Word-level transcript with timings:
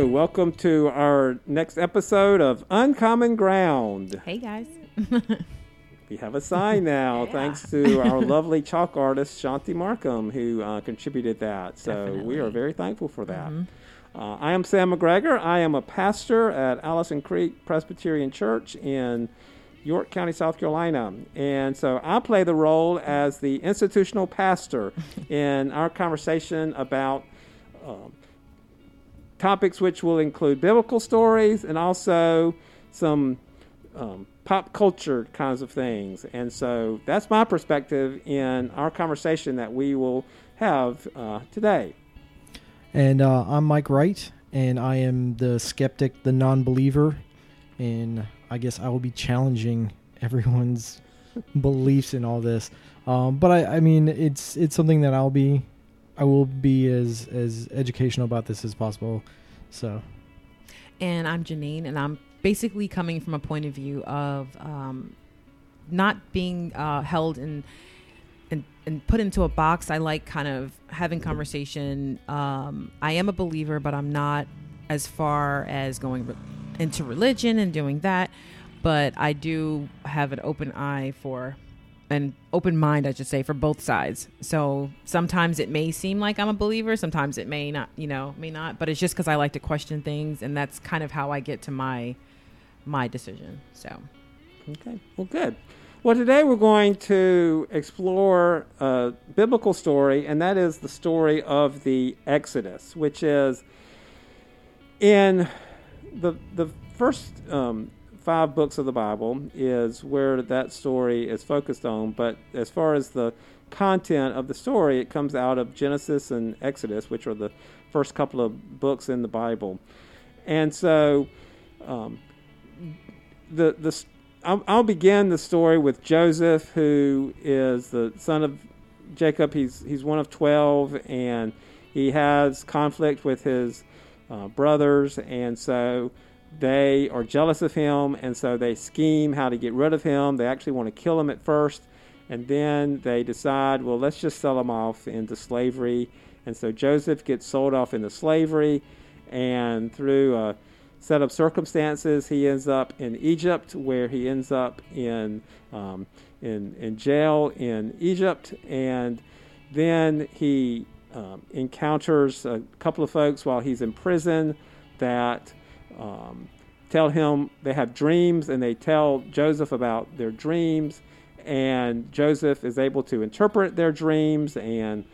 Hello, 0.00 0.10
welcome 0.10 0.50
to 0.52 0.88
our 0.88 1.40
next 1.46 1.76
episode 1.76 2.40
of 2.40 2.64
Uncommon 2.70 3.36
Ground. 3.36 4.18
Hey 4.24 4.38
guys. 4.38 4.66
we 6.08 6.16
have 6.16 6.34
a 6.34 6.40
sign 6.40 6.84
now, 6.84 7.24
yeah. 7.26 7.32
thanks 7.32 7.70
to 7.70 8.00
our 8.00 8.18
lovely 8.22 8.62
chalk 8.62 8.96
artist 8.96 9.42
Shanti 9.42 9.74
Markham, 9.74 10.30
who 10.30 10.62
uh, 10.62 10.80
contributed 10.80 11.38
that. 11.40 11.78
So 11.78 11.92
Definitely. 11.92 12.22
we 12.22 12.38
are 12.38 12.48
very 12.48 12.72
thankful 12.72 13.08
for 13.08 13.26
that. 13.26 13.50
Mm-hmm. 13.50 14.18
Uh, 14.18 14.36
I 14.36 14.52
am 14.52 14.64
Sam 14.64 14.90
McGregor. 14.90 15.38
I 15.38 15.58
am 15.58 15.74
a 15.74 15.82
pastor 15.82 16.50
at 16.50 16.82
Allison 16.82 17.20
Creek 17.20 17.66
Presbyterian 17.66 18.30
Church 18.30 18.76
in 18.76 19.28
York 19.84 20.10
County, 20.10 20.32
South 20.32 20.56
Carolina. 20.56 21.12
And 21.34 21.76
so 21.76 22.00
I 22.02 22.20
play 22.20 22.42
the 22.42 22.54
role 22.54 22.98
as 23.04 23.36
the 23.36 23.56
institutional 23.56 24.26
pastor 24.26 24.94
in 25.28 25.70
our 25.72 25.90
conversation 25.90 26.72
about 26.72 27.22
um, 27.86 28.12
topics 29.40 29.80
which 29.80 30.02
will 30.02 30.18
include 30.18 30.60
biblical 30.60 31.00
stories 31.00 31.64
and 31.64 31.76
also 31.76 32.54
some 32.92 33.38
um, 33.96 34.26
pop 34.44 34.72
culture 34.72 35.26
kinds 35.32 35.62
of 35.62 35.70
things. 35.70 36.24
And 36.32 36.52
so 36.52 37.00
that's 37.06 37.28
my 37.30 37.44
perspective 37.44 38.20
in 38.26 38.70
our 38.72 38.90
conversation 38.90 39.56
that 39.56 39.72
we 39.72 39.94
will 39.94 40.24
have 40.56 41.08
uh, 41.16 41.40
today. 41.50 41.94
And 42.92 43.22
uh, 43.22 43.44
I'm 43.48 43.64
Mike 43.64 43.88
Wright, 43.88 44.30
and 44.52 44.78
I 44.78 44.96
am 44.96 45.36
the 45.36 45.58
skeptic, 45.58 46.22
the 46.22 46.32
non 46.32 46.62
believer. 46.62 47.16
And 47.78 48.26
I 48.50 48.58
guess 48.58 48.78
I 48.78 48.88
will 48.88 49.00
be 49.00 49.10
challenging 49.10 49.92
everyone's 50.22 51.00
beliefs 51.60 52.14
in 52.14 52.24
all 52.24 52.40
this. 52.40 52.70
Um, 53.06 53.38
but 53.38 53.50
I, 53.50 53.76
I 53.76 53.80
mean, 53.80 54.08
it's 54.08 54.56
it's 54.56 54.76
something 54.76 55.00
that 55.00 55.14
I'll 55.14 55.30
be 55.30 55.64
I 56.18 56.24
will 56.24 56.44
be 56.44 56.86
as 56.88 57.26
as 57.28 57.68
educational 57.72 58.26
about 58.26 58.46
this 58.46 58.64
as 58.64 58.74
possible. 58.74 59.22
So, 59.70 60.02
and 61.00 61.26
I'm 61.26 61.44
Janine, 61.44 61.86
and 61.86 61.98
I'm 61.98 62.18
basically 62.42 62.88
coming 62.88 63.20
from 63.20 63.34
a 63.34 63.38
point 63.38 63.64
of 63.64 63.72
view 63.72 64.02
of 64.04 64.48
um, 64.58 65.14
not 65.90 66.32
being 66.32 66.72
uh, 66.74 67.02
held 67.02 67.38
in 67.38 67.64
and, 68.50 68.64
and 68.86 69.06
put 69.06 69.20
into 69.20 69.42
a 69.42 69.48
box. 69.48 69.90
I 69.90 69.98
like 69.98 70.26
kind 70.26 70.48
of 70.48 70.72
having 70.88 71.20
conversation. 71.20 72.18
Um, 72.28 72.90
I 73.00 73.12
am 73.12 73.28
a 73.28 73.32
believer, 73.32 73.80
but 73.80 73.94
I'm 73.94 74.10
not 74.10 74.46
as 74.88 75.06
far 75.06 75.64
as 75.68 75.98
going 75.98 76.26
re- 76.26 76.36
into 76.78 77.04
religion 77.04 77.58
and 77.58 77.72
doing 77.72 78.00
that. 78.00 78.30
But 78.82 79.14
I 79.16 79.34
do 79.34 79.88
have 80.04 80.32
an 80.32 80.40
open 80.42 80.72
eye 80.72 81.12
for 81.22 81.56
an 82.10 82.34
open 82.52 82.76
mind, 82.76 83.06
I 83.06 83.12
should 83.12 83.28
say, 83.28 83.42
for 83.42 83.54
both 83.54 83.80
sides. 83.80 84.28
So 84.40 84.90
sometimes 85.04 85.60
it 85.60 85.68
may 85.68 85.92
seem 85.92 86.18
like 86.18 86.38
I'm 86.38 86.48
a 86.48 86.52
believer, 86.52 86.96
sometimes 86.96 87.38
it 87.38 87.46
may 87.46 87.70
not, 87.70 87.88
you 87.96 88.08
know, 88.08 88.34
may 88.36 88.50
not. 88.50 88.78
But 88.78 88.88
it's 88.88 88.98
just 88.98 89.14
because 89.14 89.28
I 89.28 89.36
like 89.36 89.52
to 89.52 89.60
question 89.60 90.02
things, 90.02 90.42
and 90.42 90.56
that's 90.56 90.80
kind 90.80 91.04
of 91.04 91.12
how 91.12 91.30
I 91.30 91.40
get 91.40 91.62
to 91.62 91.70
my 91.70 92.16
my 92.84 93.06
decision. 93.06 93.60
So, 93.72 94.02
okay, 94.68 95.00
well, 95.16 95.28
good. 95.30 95.56
Well, 96.02 96.16
today 96.16 96.44
we're 96.44 96.56
going 96.56 96.96
to 96.96 97.68
explore 97.70 98.66
a 98.80 99.12
biblical 99.34 99.72
story, 99.72 100.26
and 100.26 100.40
that 100.42 100.56
is 100.56 100.78
the 100.78 100.88
story 100.88 101.42
of 101.42 101.84
the 101.84 102.16
Exodus, 102.26 102.96
which 102.96 103.22
is 103.22 103.62
in 104.98 105.46
the 106.12 106.34
the 106.56 106.70
first 106.96 107.32
um, 107.50 107.90
five 108.20 108.54
books 108.54 108.78
of 108.78 108.84
the 108.84 108.92
Bible 108.92 109.50
is 109.54 110.04
where 110.04 110.42
that 110.42 110.72
story 110.72 111.28
is 111.28 111.42
focused 111.42 111.84
on. 111.86 112.12
But 112.12 112.36
as 112.54 112.70
far 112.70 112.94
as 112.94 113.10
the 113.10 113.32
content 113.70 114.36
of 114.36 114.48
the 114.48 114.54
story, 114.54 115.00
it 115.00 115.10
comes 115.10 115.34
out 115.34 115.58
of 115.58 115.74
Genesis 115.74 116.30
and 116.30 116.56
Exodus, 116.60 117.08
which 117.08 117.26
are 117.26 117.34
the 117.34 117.50
first 117.90 118.14
couple 118.14 118.40
of 118.40 118.80
books 118.80 119.08
in 119.08 119.22
the 119.22 119.28
Bible. 119.28 119.78
And 120.46 120.74
so, 120.74 121.28
um, 121.86 122.18
the 123.50 123.74
the 123.78 124.04
I'll, 124.42 124.64
I'll, 124.66 124.82
begin 124.82 125.28
the 125.28 125.38
story 125.38 125.76
with 125.76 126.02
Joseph, 126.02 126.70
who 126.70 127.34
is 127.42 127.88
the 127.88 128.12
son 128.16 128.42
of 128.42 128.58
Jacob. 129.14 129.52
He's 129.52 129.80
he's 129.80 130.04
one 130.04 130.18
of 130.18 130.30
twelve, 130.30 130.98
and 131.06 131.52
he 131.92 132.10
has 132.12 132.64
conflict 132.64 133.24
with 133.24 133.44
his 133.44 133.84
uh, 134.30 134.48
brothers, 134.48 135.18
and 135.18 135.58
so 135.58 136.10
they 136.58 137.08
are 137.10 137.22
jealous 137.22 137.62
of 137.62 137.74
him, 137.74 138.16
and 138.20 138.36
so 138.36 138.56
they 138.56 138.74
scheme 138.74 139.32
how 139.32 139.48
to 139.48 139.56
get 139.56 139.72
rid 139.72 139.92
of 139.92 140.02
him. 140.02 140.36
They 140.36 140.46
actually 140.46 140.72
want 140.72 140.94
to 140.94 141.02
kill 141.02 141.18
him 141.20 141.30
at 141.30 141.40
first, 141.42 141.82
and 142.28 142.46
then 142.48 143.00
they 143.00 143.22
decide, 143.22 143.82
well, 143.82 143.98
let's 143.98 144.20
just 144.20 144.40
sell 144.40 144.58
him 144.58 144.70
off 144.70 145.06
into 145.06 145.36
slavery. 145.36 146.08
And 146.46 146.56
so 146.56 146.72
Joseph 146.72 147.24
gets 147.24 147.46
sold 147.46 147.74
off 147.74 147.94
into 147.94 148.10
slavery, 148.10 148.82
and 149.30 149.92
through 149.92 150.36
a 150.36 150.56
set 150.98 151.22
of 151.22 151.32
circumstances, 151.32 152.28
he 152.28 152.48
ends 152.48 152.68
up 152.68 152.92
in 152.98 153.16
Egypt, 153.16 153.74
where 153.74 154.08
he 154.08 154.28
ends 154.28 154.50
up 154.52 154.82
in 154.94 155.42
um, 155.72 156.06
in 156.42 156.74
in 156.80 156.96
jail 156.96 157.52
in 157.56 157.96
Egypt, 158.00 158.54
and 158.68 159.22
then 159.72 160.28
he 160.32 160.86
um, 161.14 161.42
encounters 161.52 162.44
a 162.44 162.62
couple 162.78 163.04
of 163.04 163.10
folks 163.10 163.44
while 163.44 163.60
he's 163.60 163.82
in 163.82 163.92
prison 163.92 164.56
that 164.98 165.52
um, 165.98 166.48
tell 166.90 167.08
him 167.08 167.50
they 167.62 167.72
have 167.72 167.94
dreams 167.94 168.48
and 168.48 168.62
they 168.62 168.74
tell 168.74 169.22
Joseph 169.30 169.72
about 169.72 170.16
their 170.16 170.30
dreams, 170.30 171.02
and 171.44 172.10
Joseph 172.12 172.64
is 172.64 172.78
able 172.78 173.02
to 173.04 173.22
interpret 173.22 173.76
their 173.76 173.92
dreams. 173.92 174.56
And 174.56 175.04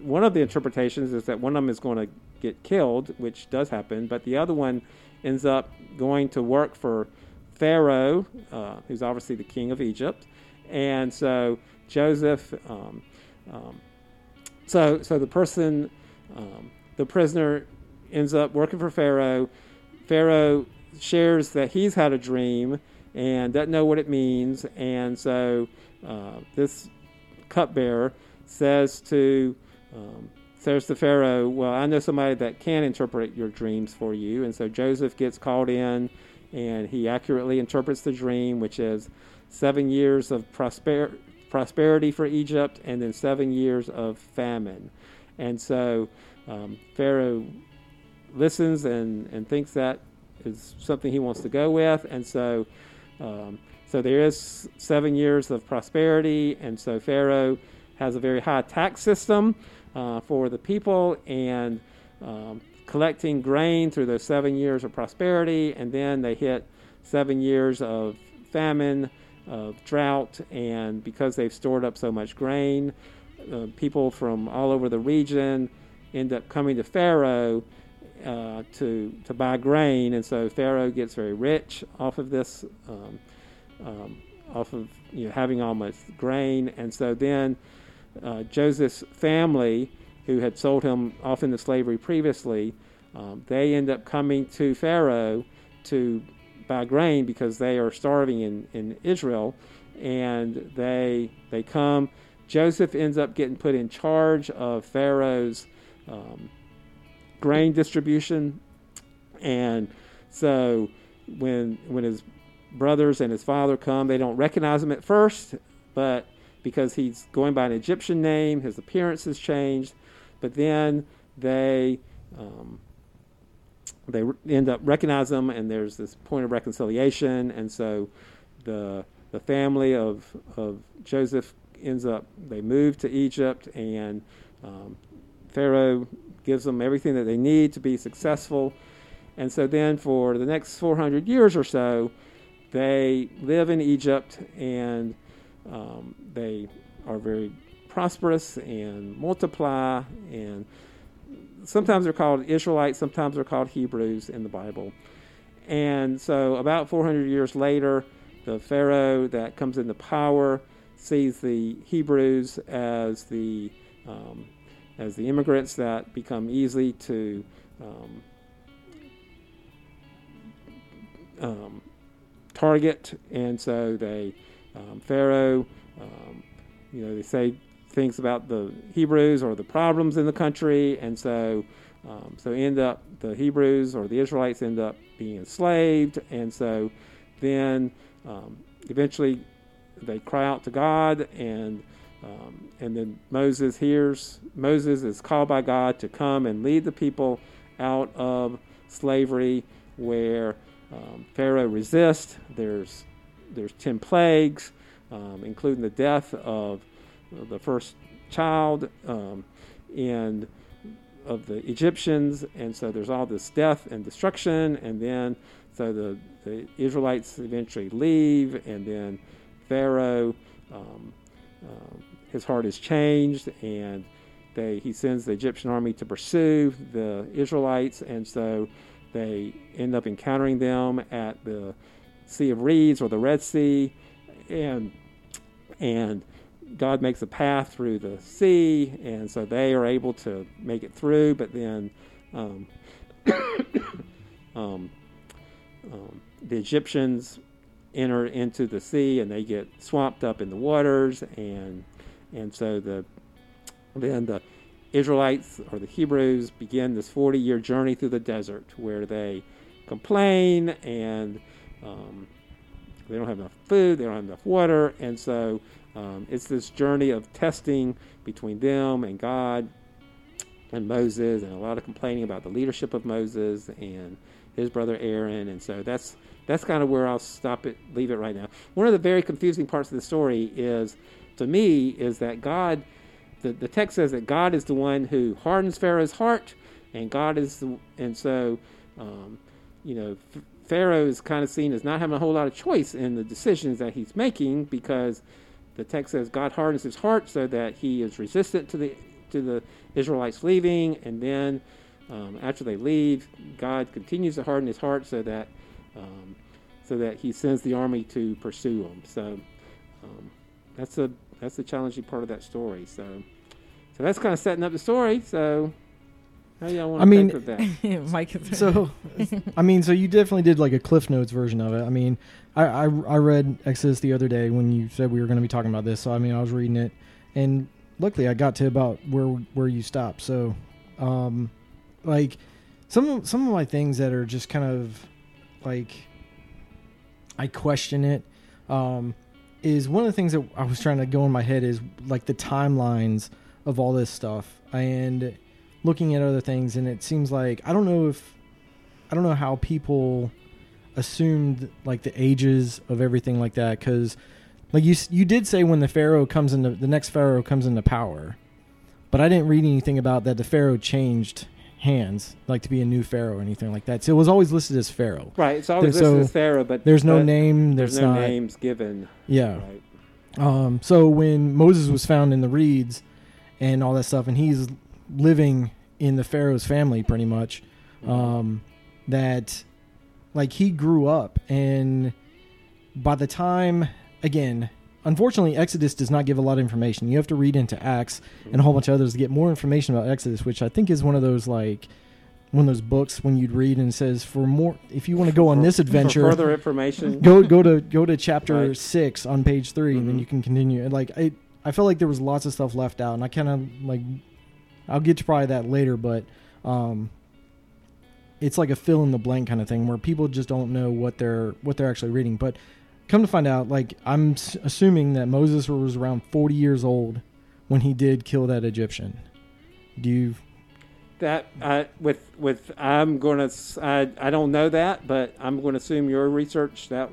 one 0.00 0.24
of 0.24 0.34
the 0.34 0.40
interpretations 0.40 1.12
is 1.12 1.24
that 1.24 1.38
one 1.40 1.56
of 1.56 1.62
them 1.62 1.70
is 1.70 1.80
going 1.80 1.98
to 1.98 2.12
get 2.40 2.62
killed, 2.62 3.14
which 3.18 3.48
does 3.50 3.68
happen, 3.68 4.06
but 4.06 4.24
the 4.24 4.36
other 4.36 4.54
one 4.54 4.82
ends 5.22 5.44
up 5.44 5.72
going 5.96 6.28
to 6.30 6.42
work 6.42 6.74
for 6.74 7.06
Pharaoh, 7.54 8.26
uh, 8.50 8.76
who's 8.88 9.02
obviously 9.02 9.36
the 9.36 9.44
king 9.44 9.70
of 9.70 9.80
Egypt. 9.80 10.26
And 10.68 11.12
so 11.12 11.58
Joseph, 11.86 12.52
um, 12.68 13.02
um, 13.52 13.80
so 14.66 15.02
so 15.02 15.18
the 15.18 15.26
person, 15.26 15.90
um, 16.34 16.70
the 16.96 17.06
prisoner, 17.06 17.66
ends 18.10 18.34
up 18.34 18.52
working 18.52 18.78
for 18.78 18.90
Pharaoh 18.90 19.48
Pharaoh 20.12 20.66
shares 21.00 21.52
that 21.52 21.72
he's 21.72 21.94
had 21.94 22.12
a 22.12 22.18
dream 22.18 22.78
and 23.14 23.50
doesn't 23.50 23.70
know 23.70 23.86
what 23.86 23.98
it 23.98 24.10
means. 24.10 24.66
And 24.76 25.18
so 25.18 25.68
uh, 26.06 26.40
this 26.54 26.90
cupbearer 27.48 28.12
says 28.44 29.00
to 29.00 29.56
um, 29.96 30.28
says 30.58 30.84
to 30.88 30.96
Pharaoh, 30.96 31.48
"Well, 31.48 31.72
I 31.72 31.86
know 31.86 31.98
somebody 31.98 32.34
that 32.34 32.60
can 32.60 32.84
interpret 32.84 33.34
your 33.34 33.48
dreams 33.48 33.94
for 33.94 34.12
you." 34.12 34.44
And 34.44 34.54
so 34.54 34.68
Joseph 34.68 35.16
gets 35.16 35.38
called 35.38 35.70
in, 35.70 36.10
and 36.52 36.86
he 36.86 37.08
accurately 37.08 37.58
interprets 37.58 38.02
the 38.02 38.12
dream, 38.12 38.60
which 38.60 38.78
is 38.78 39.08
seven 39.48 39.88
years 39.88 40.30
of 40.30 40.52
prosper- 40.52 41.12
prosperity 41.48 42.10
for 42.10 42.26
Egypt, 42.26 42.82
and 42.84 43.00
then 43.00 43.14
seven 43.14 43.50
years 43.50 43.88
of 43.88 44.18
famine. 44.18 44.90
And 45.38 45.58
so 45.58 46.10
um, 46.46 46.78
Pharaoh 46.96 47.46
listens 48.34 48.84
and, 48.84 49.26
and 49.32 49.48
thinks 49.48 49.72
that 49.72 50.00
is 50.44 50.74
something 50.78 51.12
he 51.12 51.18
wants 51.18 51.40
to 51.40 51.48
go 51.48 51.70
with. 51.70 52.06
And 52.10 52.26
so, 52.26 52.66
um, 53.20 53.58
so 53.86 54.02
there 54.02 54.24
is 54.24 54.68
seven 54.78 55.14
years 55.14 55.50
of 55.50 55.66
prosperity. 55.66 56.56
And 56.60 56.78
so 56.78 56.98
Pharaoh 56.98 57.58
has 57.96 58.16
a 58.16 58.20
very 58.20 58.40
high 58.40 58.62
tax 58.62 59.00
system 59.00 59.54
uh, 59.94 60.20
for 60.20 60.48
the 60.48 60.58
people 60.58 61.16
and 61.26 61.80
um, 62.22 62.60
collecting 62.86 63.40
grain 63.40 63.90
through 63.90 64.06
those 64.06 64.22
seven 64.22 64.56
years 64.56 64.84
of 64.84 64.92
prosperity. 64.92 65.74
And 65.74 65.92
then 65.92 66.22
they 66.22 66.34
hit 66.34 66.66
seven 67.02 67.40
years 67.40 67.82
of 67.82 68.16
famine, 68.50 69.10
of 69.46 69.82
drought. 69.84 70.40
And 70.50 71.02
because 71.04 71.36
they've 71.36 71.52
stored 71.52 71.84
up 71.84 71.98
so 71.98 72.10
much 72.10 72.34
grain, 72.34 72.92
uh, 73.52 73.66
people 73.76 74.10
from 74.10 74.48
all 74.48 74.70
over 74.70 74.88
the 74.88 74.98
region 74.98 75.68
end 76.14 76.32
up 76.32 76.48
coming 76.48 76.76
to 76.76 76.84
Pharaoh 76.84 77.64
uh, 78.24 78.62
to 78.74 79.12
to 79.24 79.34
buy 79.34 79.56
grain, 79.56 80.14
and 80.14 80.24
so 80.24 80.48
Pharaoh 80.48 80.90
gets 80.90 81.14
very 81.14 81.32
rich 81.32 81.84
off 81.98 82.18
of 82.18 82.30
this, 82.30 82.64
um, 82.88 83.18
um, 83.84 84.22
off 84.54 84.72
of 84.72 84.88
you 85.10 85.26
know 85.26 85.32
having 85.32 85.60
all 85.60 85.74
much 85.74 85.94
grain, 86.16 86.72
and 86.76 86.92
so 86.92 87.14
then 87.14 87.56
uh, 88.22 88.42
Joseph's 88.44 89.04
family, 89.12 89.90
who 90.26 90.38
had 90.38 90.58
sold 90.58 90.82
him 90.82 91.14
off 91.22 91.42
into 91.42 91.58
slavery 91.58 91.98
previously, 91.98 92.74
um, 93.14 93.44
they 93.46 93.74
end 93.74 93.90
up 93.90 94.04
coming 94.04 94.46
to 94.46 94.74
Pharaoh 94.74 95.44
to 95.84 96.22
buy 96.68 96.84
grain 96.84 97.26
because 97.26 97.58
they 97.58 97.78
are 97.78 97.90
starving 97.90 98.40
in, 98.40 98.68
in 98.72 98.96
Israel, 99.02 99.54
and 100.00 100.72
they 100.74 101.30
they 101.50 101.62
come. 101.62 102.08
Joseph 102.48 102.94
ends 102.94 103.16
up 103.16 103.34
getting 103.34 103.56
put 103.56 103.74
in 103.74 103.88
charge 103.88 104.50
of 104.50 104.84
Pharaoh's 104.84 105.66
um, 106.08 106.50
grain 107.42 107.72
distribution. 107.72 108.60
And 109.42 109.88
so 110.30 110.88
when 111.26 111.76
when 111.88 112.04
his 112.04 112.22
brothers 112.72 113.20
and 113.20 113.30
his 113.30 113.44
father 113.44 113.76
come, 113.76 114.06
they 114.06 114.16
don't 114.16 114.36
recognize 114.36 114.82
him 114.82 114.92
at 114.92 115.04
first, 115.04 115.56
but 115.92 116.26
because 116.62 116.94
he's 116.94 117.26
going 117.32 117.52
by 117.52 117.66
an 117.66 117.72
Egyptian 117.72 118.22
name, 118.22 118.62
his 118.62 118.78
appearance 118.78 119.24
has 119.24 119.38
changed. 119.38 119.92
But 120.40 120.54
then 120.54 121.04
they 121.36 121.98
um, 122.38 122.78
they 124.08 124.22
end 124.48 124.68
up 124.68 124.80
recognize 124.82 125.28
them, 125.28 125.50
and 125.50 125.70
there's 125.70 125.96
this 125.96 126.14
point 126.24 126.44
of 126.44 126.52
reconciliation, 126.52 127.50
and 127.50 127.70
so 127.70 128.08
the 128.64 129.04
the 129.32 129.40
family 129.40 129.94
of 129.94 130.34
of 130.56 130.80
Joseph 131.04 131.52
ends 131.82 132.06
up 132.06 132.24
they 132.48 132.60
move 132.60 132.96
to 132.98 133.10
Egypt, 133.10 133.68
and 133.74 134.22
um, 134.62 134.96
Pharaoh 135.48 136.06
gives 136.44 136.64
them 136.64 136.80
everything 136.82 137.14
that 137.14 137.24
they 137.24 137.36
need 137.36 137.72
to 137.74 137.80
be 137.80 137.96
successful, 137.96 138.72
and 139.36 139.50
so 139.50 139.66
then 139.66 139.96
for 139.96 140.36
the 140.38 140.46
next 140.46 140.78
400 140.78 141.26
years 141.26 141.56
or 141.56 141.64
so, 141.64 142.10
they 142.70 143.28
live 143.40 143.70
in 143.70 143.80
Egypt, 143.80 144.38
and 144.56 145.14
um, 145.70 146.14
they 146.34 146.68
are 147.06 147.18
very 147.18 147.52
prosperous 147.88 148.56
and 148.56 149.16
multiply 149.18 150.02
and 150.30 150.64
sometimes 151.64 152.04
they're 152.04 152.12
called 152.12 152.44
Israelites, 152.46 152.98
sometimes 152.98 153.34
they're 153.34 153.44
called 153.44 153.68
Hebrews 153.68 154.28
in 154.28 154.42
the 154.42 154.48
Bible. 154.48 154.92
And 155.68 156.20
so, 156.20 156.56
about 156.56 156.88
400 156.88 157.28
years 157.28 157.54
later, 157.54 158.04
the 158.44 158.58
Pharaoh 158.58 159.28
that 159.28 159.56
comes 159.56 159.78
into 159.78 159.94
power 159.94 160.60
sees 160.96 161.40
the 161.40 161.76
Hebrews 161.84 162.58
as 162.68 163.24
the 163.24 163.70
um, 164.06 164.46
as 164.98 165.16
the 165.16 165.28
immigrants 165.28 165.74
that 165.74 166.12
become 166.12 166.48
easy 166.50 166.92
to 166.92 167.44
um, 167.80 168.22
um, 171.40 171.82
target, 172.54 173.18
and 173.30 173.60
so 173.60 173.96
they 173.96 174.34
um, 174.74 175.00
Pharaoh, 175.00 175.66
um, 176.00 176.42
you 176.92 177.04
know, 177.04 177.14
they 177.14 177.22
say 177.22 177.54
things 177.90 178.18
about 178.18 178.48
the 178.48 178.72
Hebrews 178.94 179.42
or 179.42 179.54
the 179.54 179.64
problems 179.64 180.16
in 180.16 180.26
the 180.26 180.32
country, 180.32 180.98
and 181.00 181.18
so 181.18 181.64
um, 182.08 182.34
so 182.36 182.52
end 182.52 182.78
up 182.78 183.02
the 183.20 183.34
Hebrews 183.34 183.94
or 183.94 184.08
the 184.08 184.18
Israelites 184.18 184.62
end 184.62 184.78
up 184.78 184.96
being 185.18 185.36
enslaved, 185.36 186.20
and 186.30 186.52
so 186.52 186.90
then 187.40 187.90
eventually 188.88 189.44
they 190.02 190.18
cry 190.18 190.46
out 190.46 190.64
to 190.64 190.70
God, 190.70 191.28
and 191.36 191.82
um, 192.24 192.68
and 192.80 192.96
then 192.96 193.18
Moses 193.30 193.76
hears 193.76 194.40
Moses 194.54 195.02
is 195.02 195.20
called 195.20 195.48
by 195.48 195.62
God 195.62 195.98
to 196.00 196.08
come 196.08 196.46
and 196.46 196.62
lead 196.62 196.84
the 196.84 196.92
people 196.92 197.40
out 197.78 198.10
of 198.14 198.58
slavery, 198.88 199.64
where 199.96 200.56
um, 200.92 201.26
Pharaoh 201.34 201.66
resists. 201.66 202.36
There's 202.56 203.04
there's 203.50 203.72
ten 203.72 203.98
plagues, 203.98 204.72
um, 205.10 205.42
including 205.44 205.82
the 205.82 205.90
death 205.90 206.34
of 206.34 206.80
the 207.48 207.58
first 207.58 207.96
child 208.30 208.88
um, 209.06 209.44
and 209.96 210.46
of 211.26 211.46
the 211.46 211.64
Egyptians, 211.68 212.44
and 212.56 212.74
so 212.74 212.90
there's 212.90 213.10
all 213.10 213.26
this 213.26 213.50
death 213.50 213.86
and 213.90 214.04
destruction, 214.04 214.76
and 214.76 215.00
then 215.00 215.36
so 215.72 215.92
the, 215.92 216.18
the 216.44 216.66
Israelites 216.78 217.38
eventually 217.38 217.88
leave, 217.90 218.66
and 218.66 218.84
then 218.84 219.18
Pharaoh, 219.68 220.34
um, 220.72 221.12
uh, 221.64 221.96
his 222.32 222.44
heart 222.44 222.66
is 222.66 222.78
changed, 222.78 223.50
and 223.62 224.04
they 224.54 224.78
he 224.80 224.92
sends 224.92 225.24
the 225.24 225.32
Egyptian 225.32 225.70
army 225.70 225.92
to 225.94 226.04
pursue 226.04 226.72
the 226.92 227.26
Israelites, 227.32 228.02
and 228.02 228.26
so 228.26 228.68
they 229.12 229.54
end 229.76 229.94
up 229.94 230.06
encountering 230.06 230.58
them 230.58 231.00
at 231.10 231.44
the 231.44 231.74
Sea 232.26 232.50
of 232.50 232.62
Reeds 232.62 233.00
or 233.00 233.08
the 233.08 233.18
Red 233.18 233.42
Sea, 233.42 233.94
and 234.48 234.92
and 235.80 236.22
God 236.76 237.02
makes 237.02 237.20
a 237.22 237.26
path 237.26 237.74
through 237.74 237.98
the 237.98 238.20
sea, 238.20 238.98
and 239.02 239.30
so 239.30 239.44
they 239.44 239.74
are 239.74 239.84
able 239.84 240.14
to 240.14 240.46
make 240.58 240.82
it 240.82 240.94
through. 240.94 241.34
But 241.34 241.52
then 241.52 241.90
um, 242.32 242.66
um, 244.56 244.90
um, 245.92 246.20
the 246.42 246.56
Egyptians 246.56 247.38
enter 247.94 248.26
into 248.26 248.66
the 248.66 248.80
sea, 248.80 249.20
and 249.20 249.30
they 249.30 249.44
get 249.44 249.68
swamped 249.82 250.24
up 250.24 250.40
in 250.40 250.50
the 250.50 250.56
waters, 250.56 251.22
and 251.36 251.84
and 252.32 252.54
so 252.54 252.80
the 252.80 253.04
then 253.94 254.26
the 254.26 254.40
Israelites 254.92 255.60
or 255.70 255.78
the 255.78 255.86
Hebrews 255.86 256.50
begin 256.50 256.94
this 256.94 257.08
40 257.08 257.38
year 257.38 257.58
journey 257.58 257.94
through 257.94 258.10
the 258.10 258.20
desert 258.20 258.64
where 258.76 259.06
they 259.06 259.42
complain 259.86 260.70
and 260.82 261.40
um, 261.82 262.26
they 263.08 263.16
don't 263.16 263.28
have 263.28 263.40
enough 263.40 263.52
food, 263.66 263.98
they 263.98 264.04
don't 264.04 264.14
have 264.14 264.24
enough 264.24 264.46
water, 264.46 264.94
and 265.00 265.18
so 265.18 265.60
um, 265.94 266.26
it's 266.30 266.46
this 266.46 266.70
journey 266.70 267.10
of 267.10 267.30
testing 267.32 267.96
between 268.24 268.58
them 268.58 269.04
and 269.04 269.18
God 269.18 269.68
and 270.72 270.88
Moses, 270.88 271.42
and 271.42 271.52
a 271.52 271.56
lot 271.56 271.76
of 271.76 271.84
complaining 271.84 272.24
about 272.24 272.42
the 272.42 272.48
leadership 272.48 272.94
of 272.94 273.04
Moses 273.04 273.68
and 273.68 274.16
his 274.56 274.70
brother 274.70 274.96
Aaron, 274.98 275.48
and 275.48 275.62
so 275.62 275.82
that's 275.82 276.16
that's 276.46 276.64
kind 276.64 276.82
of 276.82 276.88
where 276.88 277.06
I'll 277.06 277.18
stop 277.18 277.66
it, 277.66 277.76
leave 277.94 278.10
it 278.10 278.16
right 278.16 278.34
now. 278.34 278.48
One 278.74 278.86
of 278.86 278.92
the 278.92 278.98
very 278.98 279.22
confusing 279.22 279.66
parts 279.66 279.90
of 279.92 279.96
the 279.96 280.02
story 280.02 280.52
is, 280.56 280.96
to 281.36 281.46
me, 281.46 281.90
is 281.90 282.18
that 282.18 282.40
God, 282.40 282.82
the, 283.42 283.52
the 283.52 283.68
text 283.68 283.96
says 283.96 284.12
that 284.12 284.26
God 284.26 284.54
is 284.54 284.64
the 284.64 284.74
one 284.74 285.04
who 285.04 285.36
hardens 285.42 285.78
Pharaoh's 285.78 286.12
heart, 286.12 286.54
and 286.94 287.10
God 287.10 287.38
is 287.38 287.60
the, 287.60 287.78
and 287.98 288.16
so, 288.16 288.58
um, 288.98 289.38
you 289.84 289.94
know, 289.94 290.16
Pharaoh 290.66 291.06
is 291.06 291.20
kind 291.20 291.42
of 291.42 291.50
seen 291.50 291.72
as 291.72 291.84
not 291.84 292.00
having 292.00 292.16
a 292.16 292.18
whole 292.18 292.32
lot 292.32 292.46
of 292.46 292.54
choice 292.54 292.94
in 292.94 293.14
the 293.14 293.24
decisions 293.24 293.78
that 293.78 293.92
he's 293.92 294.14
making 294.14 294.64
because 294.64 295.22
the 295.76 295.84
text 295.84 296.12
says 296.12 296.28
God 296.28 296.52
hardens 296.52 296.82
his 296.82 296.96
heart 296.96 297.28
so 297.28 297.46
that 297.46 297.74
he 297.74 298.02
is 298.02 298.18
resistant 298.18 298.68
to 298.70 298.76
the 298.76 298.96
to 299.30 299.40
the 299.40 299.62
Israelites 299.94 300.44
leaving, 300.44 300.98
and 301.04 301.22
then 301.22 301.60
um, 302.10 302.38
after 302.42 302.64
they 302.64 302.76
leave, 302.76 303.28
God 303.56 303.90
continues 303.92 304.34
to 304.34 304.42
harden 304.42 304.66
his 304.66 304.76
heart 304.76 305.06
so 305.06 305.22
that 305.22 305.48
um, 305.96 306.36
so 306.84 306.98
that 306.98 307.18
he 307.18 307.32
sends 307.32 307.62
the 307.62 307.74
army 307.74 308.04
to 308.04 308.36
pursue 308.36 308.82
them. 308.82 309.02
So 309.04 309.40
um, 310.04 310.30
that's 310.76 310.98
a 310.98 311.10
that's 311.40 311.56
the 311.56 311.62
challenging 311.64 312.04
part 312.04 312.22
of 312.22 312.28
that 312.28 312.42
story. 312.42 312.86
So 312.86 313.22
so 313.96 314.02
that's 314.02 314.18
kind 314.18 314.32
of 314.32 314.38
setting 314.38 314.64
up 314.64 314.72
the 314.72 314.78
story. 314.78 315.20
So 315.20 315.72
how 316.62 316.68
y'all 316.68 316.90
want 316.90 317.00
to 317.00 317.02
I 317.02 317.04
mean, 317.06 317.28
think 317.28 317.34
of 317.34 317.46
that? 317.46 318.10
Mike 318.12 318.30
So, 318.52 318.90
I 319.56 319.62
mean, 319.62 319.82
so 319.82 319.90
you 319.90 320.06
definitely 320.06 320.42
did 320.42 320.60
like 320.60 320.72
a 320.72 320.78
Cliff 320.78 321.10
Notes 321.10 321.32
version 321.32 321.60
of 321.60 321.74
it. 321.74 321.82
I 321.82 321.88
mean, 321.88 322.16
I, 322.54 322.64
I, 322.64 322.82
I 322.84 323.16
read 323.16 323.58
Exodus 323.64 323.98
the 323.98 324.12
other 324.12 324.28
day 324.28 324.48
when 324.48 324.70
you 324.70 324.88
said 324.88 325.10
we 325.10 325.20
were 325.20 325.26
going 325.26 325.38
to 325.38 325.42
be 325.42 325.48
talking 325.48 325.70
about 325.70 325.84
this. 325.84 325.98
So, 325.98 326.12
I 326.12 326.18
mean, 326.18 326.32
I 326.32 326.40
was 326.40 326.52
reading 326.52 326.76
it, 326.76 326.92
and 327.34 327.66
luckily 327.98 328.28
I 328.28 328.34
got 328.34 328.54
to 328.56 328.68
about 328.68 329.00
where 329.08 329.26
where 329.54 329.66
you 329.66 329.82
stopped. 329.82 330.20
So, 330.20 330.54
um, 331.00 331.50
like 332.04 332.36
some 332.86 333.24
some 333.24 333.44
of 333.48 333.52
my 333.52 333.64
things 333.64 333.98
that 333.98 334.12
are 334.12 334.24
just 334.24 334.48
kind 334.48 334.64
of 334.64 335.04
like 335.64 335.90
I 337.38 337.48
question 337.48 338.04
it. 338.04 338.24
Um, 338.68 339.16
is 339.62 339.88
one 339.88 340.04
of 340.04 340.08
the 340.08 340.12
things 340.12 340.32
that 340.32 340.44
I 340.56 340.64
was 340.64 340.80
trying 340.80 340.98
to 340.98 341.06
go 341.06 341.24
in 341.24 341.32
my 341.32 341.42
head 341.42 341.62
is 341.62 341.80
like 342.06 342.26
the 342.26 342.34
timelines 342.34 343.30
of 343.66 343.78
all 343.78 343.92
this 343.92 344.10
stuff 344.10 344.60
and 344.72 345.36
looking 345.84 346.14
at 346.14 346.22
other 346.22 346.40
things. 346.40 346.76
And 346.76 346.88
it 346.88 347.02
seems 347.02 347.30
like 347.30 347.60
I 347.64 347.72
don't 347.72 347.84
know 347.84 348.08
if 348.08 348.34
I 349.10 349.14
don't 349.14 349.24
know 349.24 349.34
how 349.34 349.56
people 349.56 350.30
assumed 350.96 351.70
like 351.84 352.02
the 352.02 352.12
ages 352.20 352.80
of 352.88 353.00
everything 353.00 353.40
like 353.40 353.54
that 353.54 353.80
cuz 353.80 354.16
like 354.72 354.84
you 354.84 354.94
you 355.10 355.24
did 355.24 355.46
say 355.46 355.64
when 355.64 355.80
the 355.80 355.88
pharaoh 355.88 356.26
comes 356.26 356.52
into 356.52 356.70
the 356.70 356.86
next 356.86 357.08
pharaoh 357.08 357.42
comes 357.42 357.64
into 357.64 357.80
power 357.80 358.36
but 359.10 359.18
I 359.18 359.28
didn't 359.30 359.48
read 359.48 359.64
anything 359.64 359.98
about 359.98 360.24
that 360.24 360.36
the 360.36 360.44
pharaoh 360.44 360.76
changed 360.76 361.46
hands 361.82 362.36
like 362.46 362.62
to 362.62 362.70
be 362.70 362.80
a 362.80 362.84
new 362.84 363.02
pharaoh 363.02 363.38
or 363.38 363.40
anything 363.40 363.72
like 363.72 363.84
that 363.86 364.04
so 364.04 364.12
it 364.12 364.14
was 364.16 364.28
always 364.28 364.52
listed 364.52 364.76
as 364.76 364.88
pharaoh 364.88 365.32
Right, 365.36 365.56
it's 365.56 365.68
always 365.68 365.94
There- 365.94 366.02
so 366.04 366.10
listed 366.12 366.24
as 366.26 366.32
Pharaoh, 366.32 366.62
but 366.64 366.84
there's 366.84 367.02
no 367.04 367.16
but 367.18 367.24
name 367.26 367.74
There's 367.74 367.94
there's, 367.94 368.02
no 368.02 368.14
not 368.14 368.20
names 368.20 368.54
given. 368.56 369.08
yeah 369.26 369.58
Right. 369.58 369.82
um, 370.38 370.78
so 370.82 371.08
when 371.08 371.54
Moses 371.56 371.88
was 371.90 372.06
found 372.06 372.32
in 372.32 372.40
the 372.40 372.48
reeds 372.48 373.02
and 373.58 373.82
all 373.82 373.94
that 373.94 374.04
stuff, 374.04 374.28
and 374.28 374.36
he's 374.38 374.68
living 375.16 375.72
in 375.98 376.14
the 376.16 376.24
Pharaoh's 376.24 376.64
family 376.64 377.02
pretty 377.02 377.24
much, 377.24 377.62
um, 378.06 378.62
that 379.08 379.64
like 380.34 380.52
he 380.54 380.70
grew 380.70 381.06
up, 381.06 381.38
and 381.48 382.12
by 382.94 383.14
the 383.16 383.26
time 383.26 383.88
again, 384.22 384.70
unfortunately, 385.04 385.56
Exodus 385.56 385.94
does 385.94 386.10
not 386.10 386.24
give 386.24 386.38
a 386.38 386.40
lot 386.42 386.54
of 386.54 386.58
information. 386.60 387.08
You 387.08 387.16
have 387.18 387.26
to 387.28 387.34
read 387.34 387.56
into 387.56 387.80
Acts 387.82 388.20
and 388.46 388.56
a 388.56 388.62
whole 388.62 388.72
bunch 388.72 388.88
of 388.88 388.94
others 388.94 389.12
to 389.12 389.18
get 389.18 389.30
more 389.30 389.50
information 389.50 389.94
about 389.94 390.08
Exodus, 390.08 390.44
which 390.44 390.62
I 390.62 390.68
think 390.68 390.90
is 390.90 391.02
one 391.02 391.14
of 391.14 391.22
those 391.22 391.46
like 391.46 391.88
one 392.50 392.60
of 392.68 392.74
those 392.74 392.82
books 392.82 393.24
when 393.24 393.38
you'd 393.38 393.52
read 393.52 393.78
and 393.78 393.88
it 393.88 393.92
says 393.92 394.24
for 394.24 394.46
more 394.46 394.76
if 394.90 395.08
you 395.08 395.16
want 395.16 395.30
to 395.30 395.34
go 395.34 395.48
on 395.48 395.58
For- 395.58 395.62
this 395.62 395.78
adventure 395.84 396.20
For 396.20 396.30
further 396.32 396.52
information. 396.52 397.20
go 397.20 397.42
go 397.42 397.62
to 397.62 397.80
go 397.80 398.04
to 398.04 398.16
chapter 398.16 398.68
Right. 398.68 398.76
six 398.76 399.24
on 399.24 399.42
page 399.42 399.72
3 399.72 399.96
and 399.96 400.06
then 400.08 400.16
Mhm. 400.16 400.20
you 400.20 400.26
can 400.26 400.42
continue. 400.42 400.82
And 400.84 400.92
like 400.92 401.10
I 401.16 401.32
I 401.64 401.70
felt 401.72 401.86
like 401.86 401.98
there 401.98 402.08
was 402.08 402.20
lots 402.20 402.44
of 402.44 402.52
stuff 402.52 402.74
left 402.74 403.00
out, 403.00 403.14
and 403.14 403.22
I 403.24 403.28
kind 403.28 403.48
of 403.48 403.60
like 403.84 404.00
I'll 404.88 405.00
get 405.00 405.16
to 405.18 405.24
probably 405.24 405.46
that 405.46 405.68
later, 405.70 405.96
but 405.96 406.24
um, 406.64 407.08
it's 408.40 408.58
like 408.58 408.70
a 408.70 408.76
fill 408.76 409.02
in 409.04 409.12
the 409.12 409.18
blank 409.18 409.48
kind 409.48 409.60
of 409.60 409.68
thing 409.68 409.86
where 409.86 409.96
people 409.96 410.26
just 410.28 410.48
don't 410.48 410.72
know 410.72 410.90
what 410.90 411.18
they're 411.18 411.54
what 411.62 411.76
they're 411.76 411.88
actually 411.88 412.10
reading. 412.10 412.36
But 412.36 412.56
come 413.08 413.22
to 413.22 413.28
find 413.28 413.46
out, 413.46 413.68
like 413.68 413.94
I'm 414.04 414.34
assuming 414.62 415.12
that 415.14 415.26
Moses 415.26 415.68
was 415.68 415.96
around 415.96 416.22
40 416.32 416.54
years 416.54 416.84
old 416.84 417.20
when 417.68 417.82
he 417.82 417.94
did 417.94 418.24
kill 418.24 418.46
that 418.48 418.64
Egyptian. 418.64 419.20
Do 420.00 420.08
you 420.08 420.34
that 421.18 421.46
I, 421.60 421.86
with 422.00 422.30
with 422.38 422.72
I'm 422.76 423.18
gonna 423.18 423.48
I, 423.80 424.10
I 424.18 424.30
don't 424.30 424.50
know 424.50 424.68
that, 424.70 425.06
but 425.06 425.34
I'm 425.38 425.60
going 425.60 425.74
to 425.74 425.78
assume 425.78 426.08
your 426.10 426.28
research 426.28 426.88
that 426.88 427.10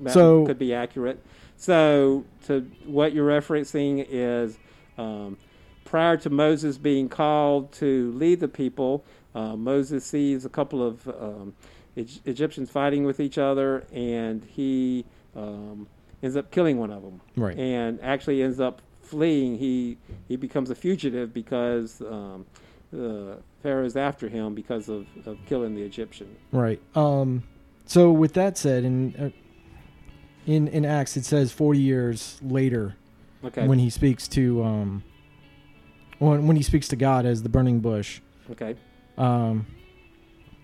that 0.00 0.12
So- 0.12 0.46
could 0.46 0.58
be 0.58 0.72
accurate. 0.72 1.22
So 1.56 2.24
to 2.46 2.60
what 2.86 3.12
you're 3.12 3.28
referencing 3.28 4.06
is 4.08 4.56
um, 4.96 5.36
prior 5.84 6.16
to 6.18 6.30
Moses 6.30 6.78
being 6.78 7.08
called 7.10 7.70
to 7.72 8.10
lead 8.12 8.40
the 8.40 8.48
people, 8.48 9.04
uh, 9.34 9.56
Moses 9.56 10.06
sees 10.06 10.46
a 10.46 10.48
couple 10.48 10.82
of 10.82 11.06
um, 11.08 11.54
Eg- 11.98 12.20
Egyptians 12.24 12.70
fighting 12.70 13.04
with 13.04 13.20
each 13.20 13.36
other, 13.36 13.84
and 13.92 14.42
he 14.42 15.04
um, 15.36 15.86
ends 16.22 16.36
up 16.36 16.50
killing 16.50 16.78
one 16.78 16.90
of 16.90 17.02
them 17.02 17.20
Right. 17.36 17.56
and 17.58 17.98
actually 18.02 18.42
ends 18.42 18.60
up 18.60 18.82
fleeing. 19.02 19.58
He 19.58 19.96
he 20.28 20.36
becomes 20.36 20.70
a 20.70 20.74
fugitive 20.74 21.32
because 21.34 22.00
um, 22.02 22.46
the 22.92 23.38
Pharaoh's 23.62 23.96
after 23.96 24.28
him 24.28 24.54
because 24.54 24.88
of, 24.88 25.06
of 25.26 25.38
killing 25.46 25.74
the 25.74 25.82
Egyptian. 25.82 26.36
Right. 26.52 26.80
Um. 26.94 27.42
So 27.86 28.12
with 28.12 28.34
that 28.34 28.56
said, 28.58 28.84
in 28.84 29.14
uh, 29.16 29.30
in 30.46 30.68
in 30.68 30.84
Acts 30.84 31.16
it 31.16 31.24
says 31.24 31.52
forty 31.52 31.80
years 31.80 32.38
later 32.42 32.96
Okay. 33.44 33.66
when 33.66 33.78
he 33.78 33.88
speaks 33.90 34.28
to 34.28 34.62
um 34.62 35.02
when 36.18 36.46
when 36.46 36.56
he 36.56 36.62
speaks 36.62 36.86
to 36.88 36.96
God 36.96 37.24
as 37.26 37.42
the 37.42 37.48
burning 37.48 37.80
bush. 37.80 38.20
okay. 38.50 38.76
Um, 39.18 39.66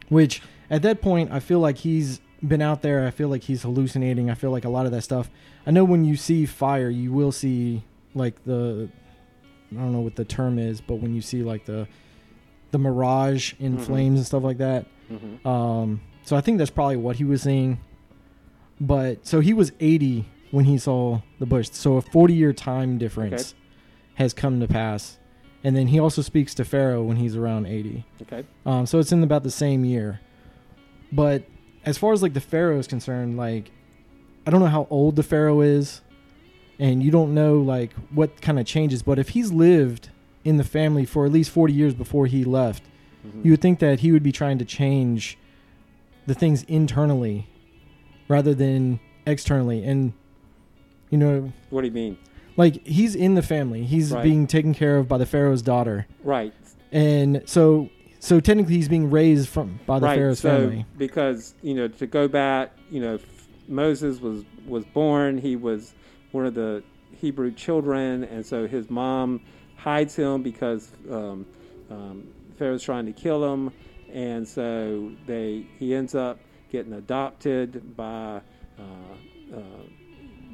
which 0.08 0.40
at 0.70 0.82
that 0.82 1.00
point 1.02 1.30
I 1.32 1.40
feel 1.40 1.58
like 1.60 1.78
he's 1.78 2.20
been 2.46 2.62
out 2.62 2.82
there. 2.82 3.06
I 3.06 3.10
feel 3.10 3.28
like 3.28 3.42
he's 3.44 3.62
hallucinating. 3.62 4.30
I 4.30 4.34
feel 4.34 4.50
like 4.50 4.64
a 4.64 4.68
lot 4.68 4.86
of 4.86 4.92
that 4.92 5.02
stuff. 5.02 5.30
I 5.66 5.70
know 5.70 5.84
when 5.84 6.04
you 6.04 6.16
see 6.16 6.46
fire, 6.46 6.90
you 6.90 7.12
will 7.12 7.32
see 7.32 7.82
like 8.14 8.44
the 8.44 8.88
I 9.72 9.76
don't 9.80 9.92
know 9.92 10.00
what 10.00 10.16
the 10.16 10.24
term 10.24 10.58
is, 10.58 10.80
but 10.80 10.96
when 10.96 11.14
you 11.14 11.20
see 11.20 11.42
like 11.42 11.64
the 11.64 11.88
the 12.70 12.78
mirage 12.78 13.54
in 13.58 13.76
Mhm. 13.78 13.80
flames 13.80 14.18
and 14.20 14.26
stuff 14.26 14.42
like 14.42 14.58
that. 14.58 14.86
hmm 15.08 15.46
Um, 15.48 16.00
so 16.24 16.36
I 16.36 16.40
think 16.40 16.58
that's 16.58 16.70
probably 16.70 16.96
what 16.96 17.16
he 17.16 17.24
was 17.24 17.42
seeing. 17.42 17.78
But 18.80 19.26
so 19.26 19.40
he 19.40 19.54
was 19.54 19.72
80 19.80 20.26
when 20.50 20.66
he 20.66 20.76
saw 20.78 21.20
the 21.38 21.46
bush. 21.46 21.68
So 21.72 21.96
a 21.96 22.02
40 22.02 22.34
year 22.34 22.52
time 22.52 22.98
difference 22.98 23.54
has 24.14 24.32
come 24.34 24.60
to 24.60 24.68
pass. 24.68 25.18
And 25.64 25.74
then 25.76 25.88
he 25.88 25.98
also 25.98 26.22
speaks 26.22 26.54
to 26.56 26.64
Pharaoh 26.64 27.02
when 27.02 27.16
he's 27.16 27.34
around 27.36 27.66
80. 27.66 28.04
Okay. 28.22 28.44
Um, 28.64 28.86
so 28.86 28.98
it's 28.98 29.10
in 29.12 29.22
about 29.22 29.42
the 29.42 29.50
same 29.50 29.84
year. 29.84 30.20
But 31.12 31.44
as 31.86 31.96
far 31.96 32.12
as 32.12 32.22
like 32.22 32.34
the 32.34 32.40
Pharaoh 32.40 32.78
is 32.78 32.86
concerned, 32.86 33.36
like 33.36 33.70
I 34.46 34.50
don't 34.50 34.60
know 34.60 34.66
how 34.66 34.86
old 34.90 35.16
the 35.16 35.22
Pharaoh 35.22 35.60
is, 35.62 36.02
and 36.78 37.02
you 37.02 37.10
don't 37.10 37.32
know 37.32 37.58
like 37.58 37.92
what 38.10 38.40
kind 38.42 38.58
of 38.58 38.66
changes. 38.66 39.02
But 39.02 39.18
if 39.18 39.30
he's 39.30 39.52
lived 39.52 40.10
in 40.44 40.56
the 40.58 40.64
family 40.64 41.04
for 41.04 41.24
at 41.26 41.32
least 41.32 41.50
40 41.50 41.72
years 41.72 41.94
before 41.94 42.26
he 42.26 42.44
left, 42.44 42.82
Mhm. 43.26 43.44
you 43.44 43.50
would 43.52 43.60
think 43.60 43.78
that 43.78 44.00
he 44.00 44.12
would 44.12 44.22
be 44.22 44.32
trying 44.32 44.58
to 44.58 44.64
change 44.64 45.38
the 46.26 46.34
things 46.34 46.64
internally 46.64 47.46
rather 48.28 48.52
than 48.54 48.98
externally 49.26 49.82
and 49.84 50.12
you 51.10 51.18
know 51.18 51.52
what 51.70 51.80
do 51.82 51.86
you 51.88 51.92
mean? 51.92 52.16
like 52.56 52.84
he's 52.86 53.14
in 53.14 53.34
the 53.34 53.42
family 53.42 53.84
he's 53.84 54.10
Right. 54.12 54.22
being 54.24 54.46
taken 54.46 54.72
care 54.74 54.96
of 54.98 55.06
by 55.08 55.18
the 55.18 55.26
pharaoh's 55.26 55.62
daughter 55.62 56.06
Right. 56.24 56.52
and 56.92 57.42
so 57.46 57.88
so 58.26 58.40
technically 58.40 58.74
he's 58.74 58.88
being 58.88 59.08
raised 59.08 59.48
from 59.48 59.78
by 59.86 60.00
the 60.00 60.06
right. 60.06 60.16
pharaoh's 60.16 60.40
so 60.40 60.48
family 60.48 60.84
because 60.98 61.54
you 61.62 61.74
know 61.74 61.86
to 61.86 62.06
go 62.06 62.26
back, 62.26 62.72
you 62.90 63.00
know, 63.00 63.18
Moses 63.68 64.20
was 64.20 64.44
was 64.66 64.84
born. 64.84 65.38
He 65.38 65.56
was 65.56 65.94
one 66.32 66.46
of 66.46 66.54
the 66.54 66.82
Hebrew 67.12 67.52
children, 67.52 68.24
and 68.24 68.44
so 68.44 68.66
his 68.66 68.90
mom 68.90 69.40
hides 69.76 70.16
him 70.16 70.42
because 70.42 70.90
um, 71.10 71.46
um, 71.90 72.28
Pharaoh's 72.58 72.82
trying 72.82 73.06
to 73.06 73.12
kill 73.12 73.52
him, 73.52 73.72
and 74.12 74.46
so 74.46 75.12
they 75.26 75.66
he 75.78 75.94
ends 75.94 76.14
up 76.14 76.40
getting 76.70 76.94
adopted 76.94 77.96
by. 77.96 78.40
Uh, 78.78 79.56
uh, 79.56 79.60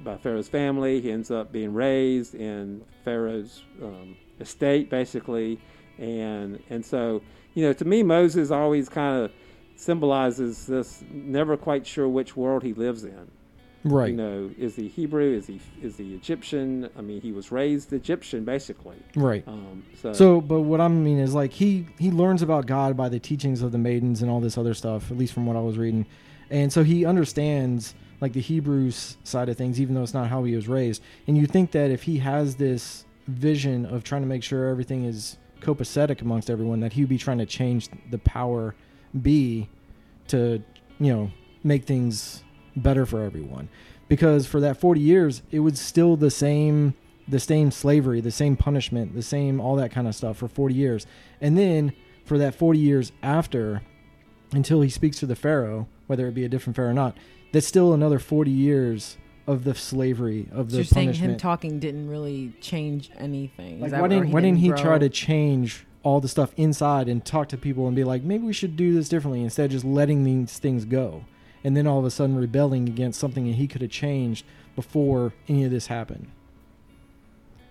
by 0.04 0.16
Pharaoh's 0.16 0.48
family, 0.48 1.00
he 1.00 1.12
ends 1.12 1.30
up 1.30 1.52
being 1.52 1.72
raised 1.72 2.34
in 2.34 2.84
Pharaoh's 3.04 3.62
um, 3.80 4.16
estate, 4.40 4.90
basically, 4.90 5.60
and 5.96 6.60
and 6.70 6.84
so 6.84 7.22
you 7.54 7.64
know, 7.64 7.72
to 7.72 7.84
me, 7.84 8.02
Moses 8.02 8.50
always 8.50 8.88
kind 8.88 9.24
of 9.24 9.32
symbolizes 9.76 10.66
this 10.66 11.02
never 11.10 11.56
quite 11.56 11.86
sure 11.86 12.08
which 12.08 12.36
world 12.36 12.62
he 12.62 12.72
lives 12.72 13.04
in. 13.04 13.30
right 13.84 14.10
You 14.10 14.16
know, 14.16 14.50
is 14.58 14.76
he 14.76 14.86
Hebrew? 14.88 15.34
Is 15.36 15.46
he 15.46 15.60
is 15.82 15.96
he 15.96 16.14
Egyptian? 16.14 16.88
I 16.96 17.00
mean, 17.00 17.20
he 17.20 17.32
was 17.32 17.50
raised 17.50 17.92
Egyptian, 17.92 18.44
basically. 18.44 18.96
right 19.16 19.42
Um, 19.48 19.82
so, 20.00 20.12
so 20.12 20.40
but 20.40 20.60
what 20.60 20.80
i 20.80 20.88
mean 20.88 21.18
is 21.18 21.34
like 21.34 21.52
he 21.52 21.86
he 21.98 22.10
learns 22.10 22.42
about 22.42 22.66
god 22.66 22.96
by 22.96 23.08
the 23.08 23.18
teachings 23.18 23.60
of 23.62 23.72
the 23.72 23.78
maidens 23.78 24.22
and 24.22 24.30
all 24.30 24.40
this 24.40 24.56
other 24.56 24.74
stuff 24.74 25.10
at 25.10 25.16
least 25.18 25.32
from 25.32 25.46
what 25.46 25.56
i 25.56 25.60
was 25.60 25.78
reading 25.78 26.06
and 26.50 26.72
so 26.72 26.84
he 26.84 27.04
understands 27.04 27.94
like 28.20 28.32
the 28.34 28.40
hebrews 28.40 29.16
side 29.24 29.48
of 29.48 29.56
things 29.56 29.80
even 29.80 29.94
though 29.94 30.02
it's 30.02 30.14
not 30.14 30.28
how 30.28 30.44
he 30.44 30.54
was 30.54 30.68
raised 30.68 31.02
and 31.26 31.36
you 31.36 31.46
think 31.46 31.72
that 31.72 31.90
if 31.90 32.02
he 32.04 32.18
has 32.18 32.56
this 32.56 33.04
vision 33.26 33.86
of 33.86 34.04
trying 34.04 34.22
to 34.22 34.28
make 34.28 34.42
sure 34.42 34.68
everything 34.68 35.04
is 35.04 35.38
copacetic 35.62 36.20
amongst 36.20 36.50
everyone 36.50 36.80
that 36.80 36.92
he 36.92 37.02
would 37.02 37.08
be 37.08 37.18
trying 37.18 37.38
to 37.38 37.46
change 37.46 37.88
the 38.10 38.18
power 38.18 38.74
be 39.20 39.68
to 40.28 40.62
you 40.98 41.12
know 41.12 41.30
make 41.62 41.84
things 41.84 42.42
better 42.76 43.06
for 43.06 43.22
everyone. 43.22 43.68
Because 44.08 44.46
for 44.46 44.60
that 44.60 44.78
40 44.78 45.00
years 45.00 45.42
it 45.50 45.60
was 45.60 45.80
still 45.80 46.16
the 46.16 46.30
same 46.30 46.94
the 47.28 47.40
same 47.40 47.70
slavery 47.70 48.20
the 48.20 48.32
same 48.32 48.56
punishment 48.56 49.14
the 49.14 49.22
same 49.22 49.60
all 49.60 49.76
that 49.76 49.92
kind 49.92 50.08
of 50.08 50.14
stuff 50.14 50.36
for 50.36 50.48
40 50.48 50.74
years. 50.74 51.06
And 51.40 51.56
then 51.56 51.92
for 52.24 52.38
that 52.38 52.54
40 52.54 52.78
years 52.78 53.12
after 53.22 53.82
until 54.52 54.80
he 54.80 54.90
speaks 54.90 55.18
to 55.20 55.26
the 55.26 55.36
pharaoh 55.36 55.88
whether 56.06 56.26
it 56.26 56.34
be 56.34 56.44
a 56.44 56.48
different 56.48 56.76
pharaoh 56.76 56.90
or 56.90 56.94
not 56.94 57.16
that's 57.52 57.66
still 57.66 57.92
another 57.92 58.18
40 58.18 58.50
years 58.50 59.16
of 59.46 59.64
the 59.64 59.74
slavery 59.74 60.48
of 60.52 60.70
So 60.70 60.72
the 60.72 60.76
you're 60.78 60.84
saying 60.84 61.14
him 61.14 61.36
talking 61.36 61.78
didn't 61.78 62.08
really 62.08 62.52
change 62.60 63.10
anything? 63.18 63.80
Like 63.80 63.92
why 63.92 64.08
didn't 64.08 64.30
why 64.30 64.40
didn't 64.40 64.58
he 64.58 64.70
try 64.70 64.98
to 64.98 65.08
change 65.08 65.86
all 66.02 66.20
the 66.20 66.28
stuff 66.28 66.52
inside 66.56 67.08
and 67.08 67.24
talk 67.24 67.48
to 67.48 67.56
people 67.56 67.86
and 67.86 67.94
be 67.94 68.04
like 68.04 68.22
maybe 68.22 68.44
we 68.44 68.52
should 68.52 68.76
do 68.76 68.92
this 68.94 69.08
differently 69.08 69.42
instead 69.42 69.66
of 69.66 69.70
just 69.70 69.84
letting 69.84 70.24
these 70.24 70.58
things 70.58 70.84
go? 70.84 71.24
And 71.64 71.76
then 71.76 71.86
all 71.86 71.98
of 71.98 72.04
a 72.04 72.10
sudden 72.10 72.36
rebelling 72.36 72.88
against 72.88 73.20
something 73.20 73.46
that 73.46 73.54
he 73.54 73.68
could 73.68 73.82
have 73.82 73.90
changed 73.90 74.44
before 74.74 75.32
any 75.48 75.64
of 75.64 75.70
this 75.70 75.86
happened. 75.86 76.28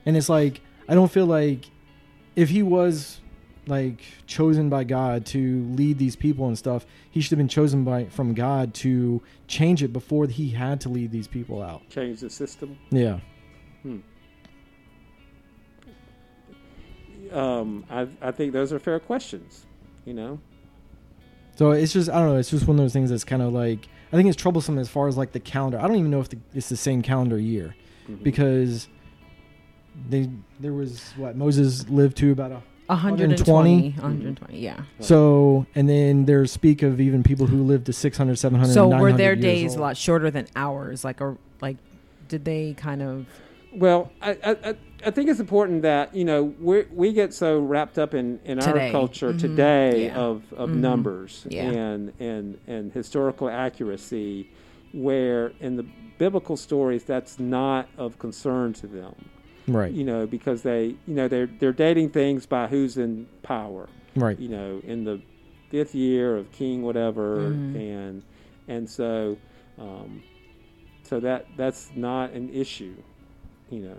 And 0.05 0.17
it's 0.17 0.29
like 0.29 0.61
i 0.89 0.93
don't 0.93 1.11
feel 1.11 1.25
like 1.25 1.69
if 2.35 2.49
he 2.49 2.61
was 2.61 3.20
like 3.67 4.01
chosen 4.25 4.69
by 4.69 4.83
god 4.83 5.25
to 5.25 5.63
lead 5.75 5.97
these 5.99 6.15
people 6.15 6.47
and 6.47 6.57
stuff 6.57 6.85
he 7.11 7.21
should 7.21 7.29
have 7.31 7.37
been 7.37 7.47
chosen 7.47 7.83
by 7.83 8.05
from 8.05 8.33
god 8.33 8.73
to 8.73 9.21
change 9.47 9.83
it 9.83 9.93
before 9.93 10.25
he 10.27 10.49
had 10.49 10.81
to 10.81 10.89
lead 10.89 11.11
these 11.11 11.27
people 11.27 11.61
out 11.61 11.81
change 11.89 12.19
the 12.21 12.29
system. 12.29 12.77
yeah 12.89 13.19
Hmm. 13.83 13.97
Um, 17.31 17.85
I 17.89 18.07
I 18.21 18.31
think 18.31 18.51
those 18.53 18.73
are 18.73 18.79
fair 18.79 18.99
questions. 18.99 19.65
You 20.05 20.13
know. 20.13 20.39
So 21.55 21.71
it's 21.71 21.93
just 21.93 22.09
I 22.09 22.19
don't 22.19 22.29
know. 22.29 22.37
It's 22.37 22.49
just 22.49 22.67
one 22.67 22.77
of 22.77 22.83
those 22.83 22.93
things 22.93 23.09
that's 23.09 23.23
kind 23.23 23.41
of 23.41 23.53
like 23.53 23.87
I 24.11 24.15
think 24.17 24.27
it's 24.27 24.35
troublesome 24.41 24.77
as 24.77 24.89
far 24.89 25.07
as 25.07 25.17
like 25.17 25.31
the 25.31 25.39
calendar. 25.39 25.79
I 25.79 25.87
don't 25.87 25.95
even 25.97 26.11
know 26.11 26.19
if 26.19 26.29
the, 26.29 26.37
it's 26.53 26.69
the 26.69 26.77
same 26.77 27.01
calendar 27.01 27.37
year 27.39 27.75
Mhm. 28.09 28.23
because 28.23 28.87
they 30.09 30.29
there 30.59 30.73
was 30.73 31.11
what 31.17 31.35
Moses 31.37 31.87
lived 31.89 32.17
to 32.17 32.31
about 32.31 32.51
a 32.51 32.61
120, 32.95 33.91
120? 33.91 33.91
120, 33.91 34.59
yeah. 34.59 34.81
so 34.99 35.65
and 35.75 35.87
then 35.87 36.25
there's 36.25 36.51
speak 36.51 36.81
of 36.83 36.99
even 36.99 37.23
people 37.23 37.47
who 37.47 37.63
lived 37.63 37.85
to 37.85 37.93
600 37.93 38.37
700 38.37 38.73
So 38.73 38.87
were 38.87 38.93
900 39.11 39.17
their 39.17 39.33
years 39.33 39.41
days 39.41 39.69
old. 39.71 39.79
a 39.79 39.81
lot 39.81 39.97
shorter 39.97 40.29
than 40.31 40.47
ours? 40.55 41.03
Like, 41.05 41.21
or 41.21 41.37
like, 41.61 41.77
did 42.27 42.43
they 42.45 42.73
kind 42.73 43.01
of? 43.01 43.25
Well, 43.73 44.11
I, 44.21 44.31
I, 44.43 44.51
I- 44.71 44.75
I 45.03 45.09
think 45.09 45.31
it's 45.31 45.39
important 45.39 45.81
that 45.81 46.13
you 46.15 46.23
know 46.25 46.53
we 46.59 46.83
we 46.93 47.11
get 47.11 47.33
so 47.33 47.57
wrapped 47.59 47.97
up 47.97 48.13
in, 48.13 48.39
in 48.45 48.59
our 48.59 48.71
Today. 48.73 48.91
culture 48.91 49.33
Mhm. 49.33 49.39
today 49.39 50.05
Yeah. 50.05 50.15
of, 50.17 50.43
of 50.53 50.69
Mhm. 50.69 50.75
numbers 50.75 51.47
Yeah. 51.49 51.63
and, 51.71 52.13
and 52.19 52.59
and 52.67 52.91
historical 52.93 53.49
accuracy, 53.49 54.47
where 54.91 55.53
in 55.59 55.75
the 55.77 55.85
biblical 56.19 56.55
stories 56.55 57.03
that's 57.03 57.39
not 57.39 57.89
of 57.97 58.19
concern 58.19 58.73
to 58.73 58.85
them. 58.85 59.15
Right 59.67 59.91
You 59.91 60.03
know, 60.03 60.25
because 60.27 60.61
they 60.63 60.95
you 61.07 61.13
know 61.15 61.27
they're 61.27 61.47
they're 61.59 61.73
dating 61.73 62.09
things 62.09 62.45
by 62.45 62.67
who's 62.67 62.97
in 62.97 63.27
power. 63.43 63.87
right 64.15 64.37
You 64.39 64.49
know, 64.49 64.81
in 64.85 65.03
the 65.03 65.21
fifth 65.69 65.95
year 65.95 66.35
of 66.37 66.51
king 66.51 66.81
whatever, 66.81 67.51
Mhm. 67.51 67.75
and 67.75 68.23
and 68.67 68.89
so 68.89 69.37
um, 69.79 70.21
so 71.03 71.19
that 71.19 71.45
that's 71.57 71.91
not 71.95 72.31
an 72.33 72.49
issue. 72.53 72.93
You 73.69 73.79
know. 73.79 73.97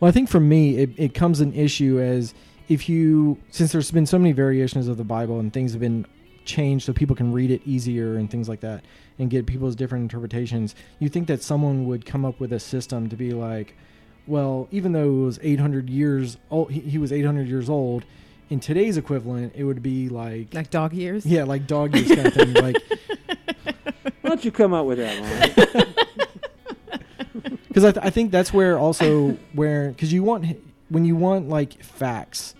Well, 0.00 0.08
I 0.08 0.12
think 0.12 0.28
for 0.28 0.40
me, 0.40 0.76
it, 0.76 0.90
it 0.96 1.14
comes 1.14 1.40
an 1.40 1.52
issue 1.54 1.98
as 1.98 2.34
if 2.68 2.88
you, 2.88 3.38
since 3.50 3.72
there's 3.72 3.90
been 3.90 4.04
so 4.06 4.18
many 4.18 4.32
variations 4.32 4.86
of 4.86 4.96
the 4.98 5.04
Bible 5.04 5.40
and 5.40 5.50
things 5.52 5.72
have 5.72 5.80
been 5.80 6.04
changed 6.44 6.84
so 6.84 6.92
people 6.92 7.16
can 7.16 7.32
read 7.32 7.50
it 7.50 7.62
easier 7.66 8.16
and 8.16 8.30
things 8.30 8.48
like 8.48 8.60
that 8.60 8.84
and 9.18 9.30
get 9.30 9.46
people's 9.46 9.74
different 9.74 10.02
interpretations, 10.02 10.74
you 10.98 11.08
think 11.08 11.26
that 11.28 11.42
someone 11.42 11.86
would 11.86 12.04
come 12.04 12.24
up 12.26 12.38
with 12.38 12.52
a 12.52 12.60
system 12.60 13.08
to 13.08 13.16
be 13.16 13.32
like, 13.32 13.74
well, 14.28 14.68
even 14.70 14.92
though 14.92 15.08
it 15.08 15.24
was 15.24 15.38
800 15.42 15.88
years 15.90 16.36
old, 16.50 16.70
he, 16.70 16.80
he 16.80 16.98
was 16.98 17.10
800 17.12 17.48
years 17.48 17.68
old, 17.68 18.04
in 18.50 18.60
today's 18.60 18.96
equivalent, 18.96 19.54
it 19.56 19.64
would 19.64 19.82
be 19.82 20.08
like, 20.08 20.54
Like 20.54 20.70
dog 20.70 20.92
years. 20.92 21.26
yeah, 21.26 21.44
like 21.44 21.66
dog 21.66 21.94
years 21.96 22.08
kind 22.08 22.26
of 22.26 22.34
thing. 22.34 22.52
Like, 22.62 22.76
Why 24.22 24.30
don't 24.30 24.44
you 24.44 24.52
come 24.52 24.72
up 24.74 24.86
with 24.86 24.98
that, 24.98 25.54
Ronnie? 25.66 25.84
because 27.68 27.84
I, 27.84 27.92
th- 27.92 28.04
I 28.04 28.10
think 28.10 28.30
that's 28.30 28.52
where 28.52 28.78
also 28.78 29.36
where 29.52 29.88
because 29.88 30.12
you 30.12 30.22
want 30.22 30.56
when 30.88 31.04
you 31.04 31.16
want 31.16 31.48
like 31.48 31.82
facts 31.82 32.54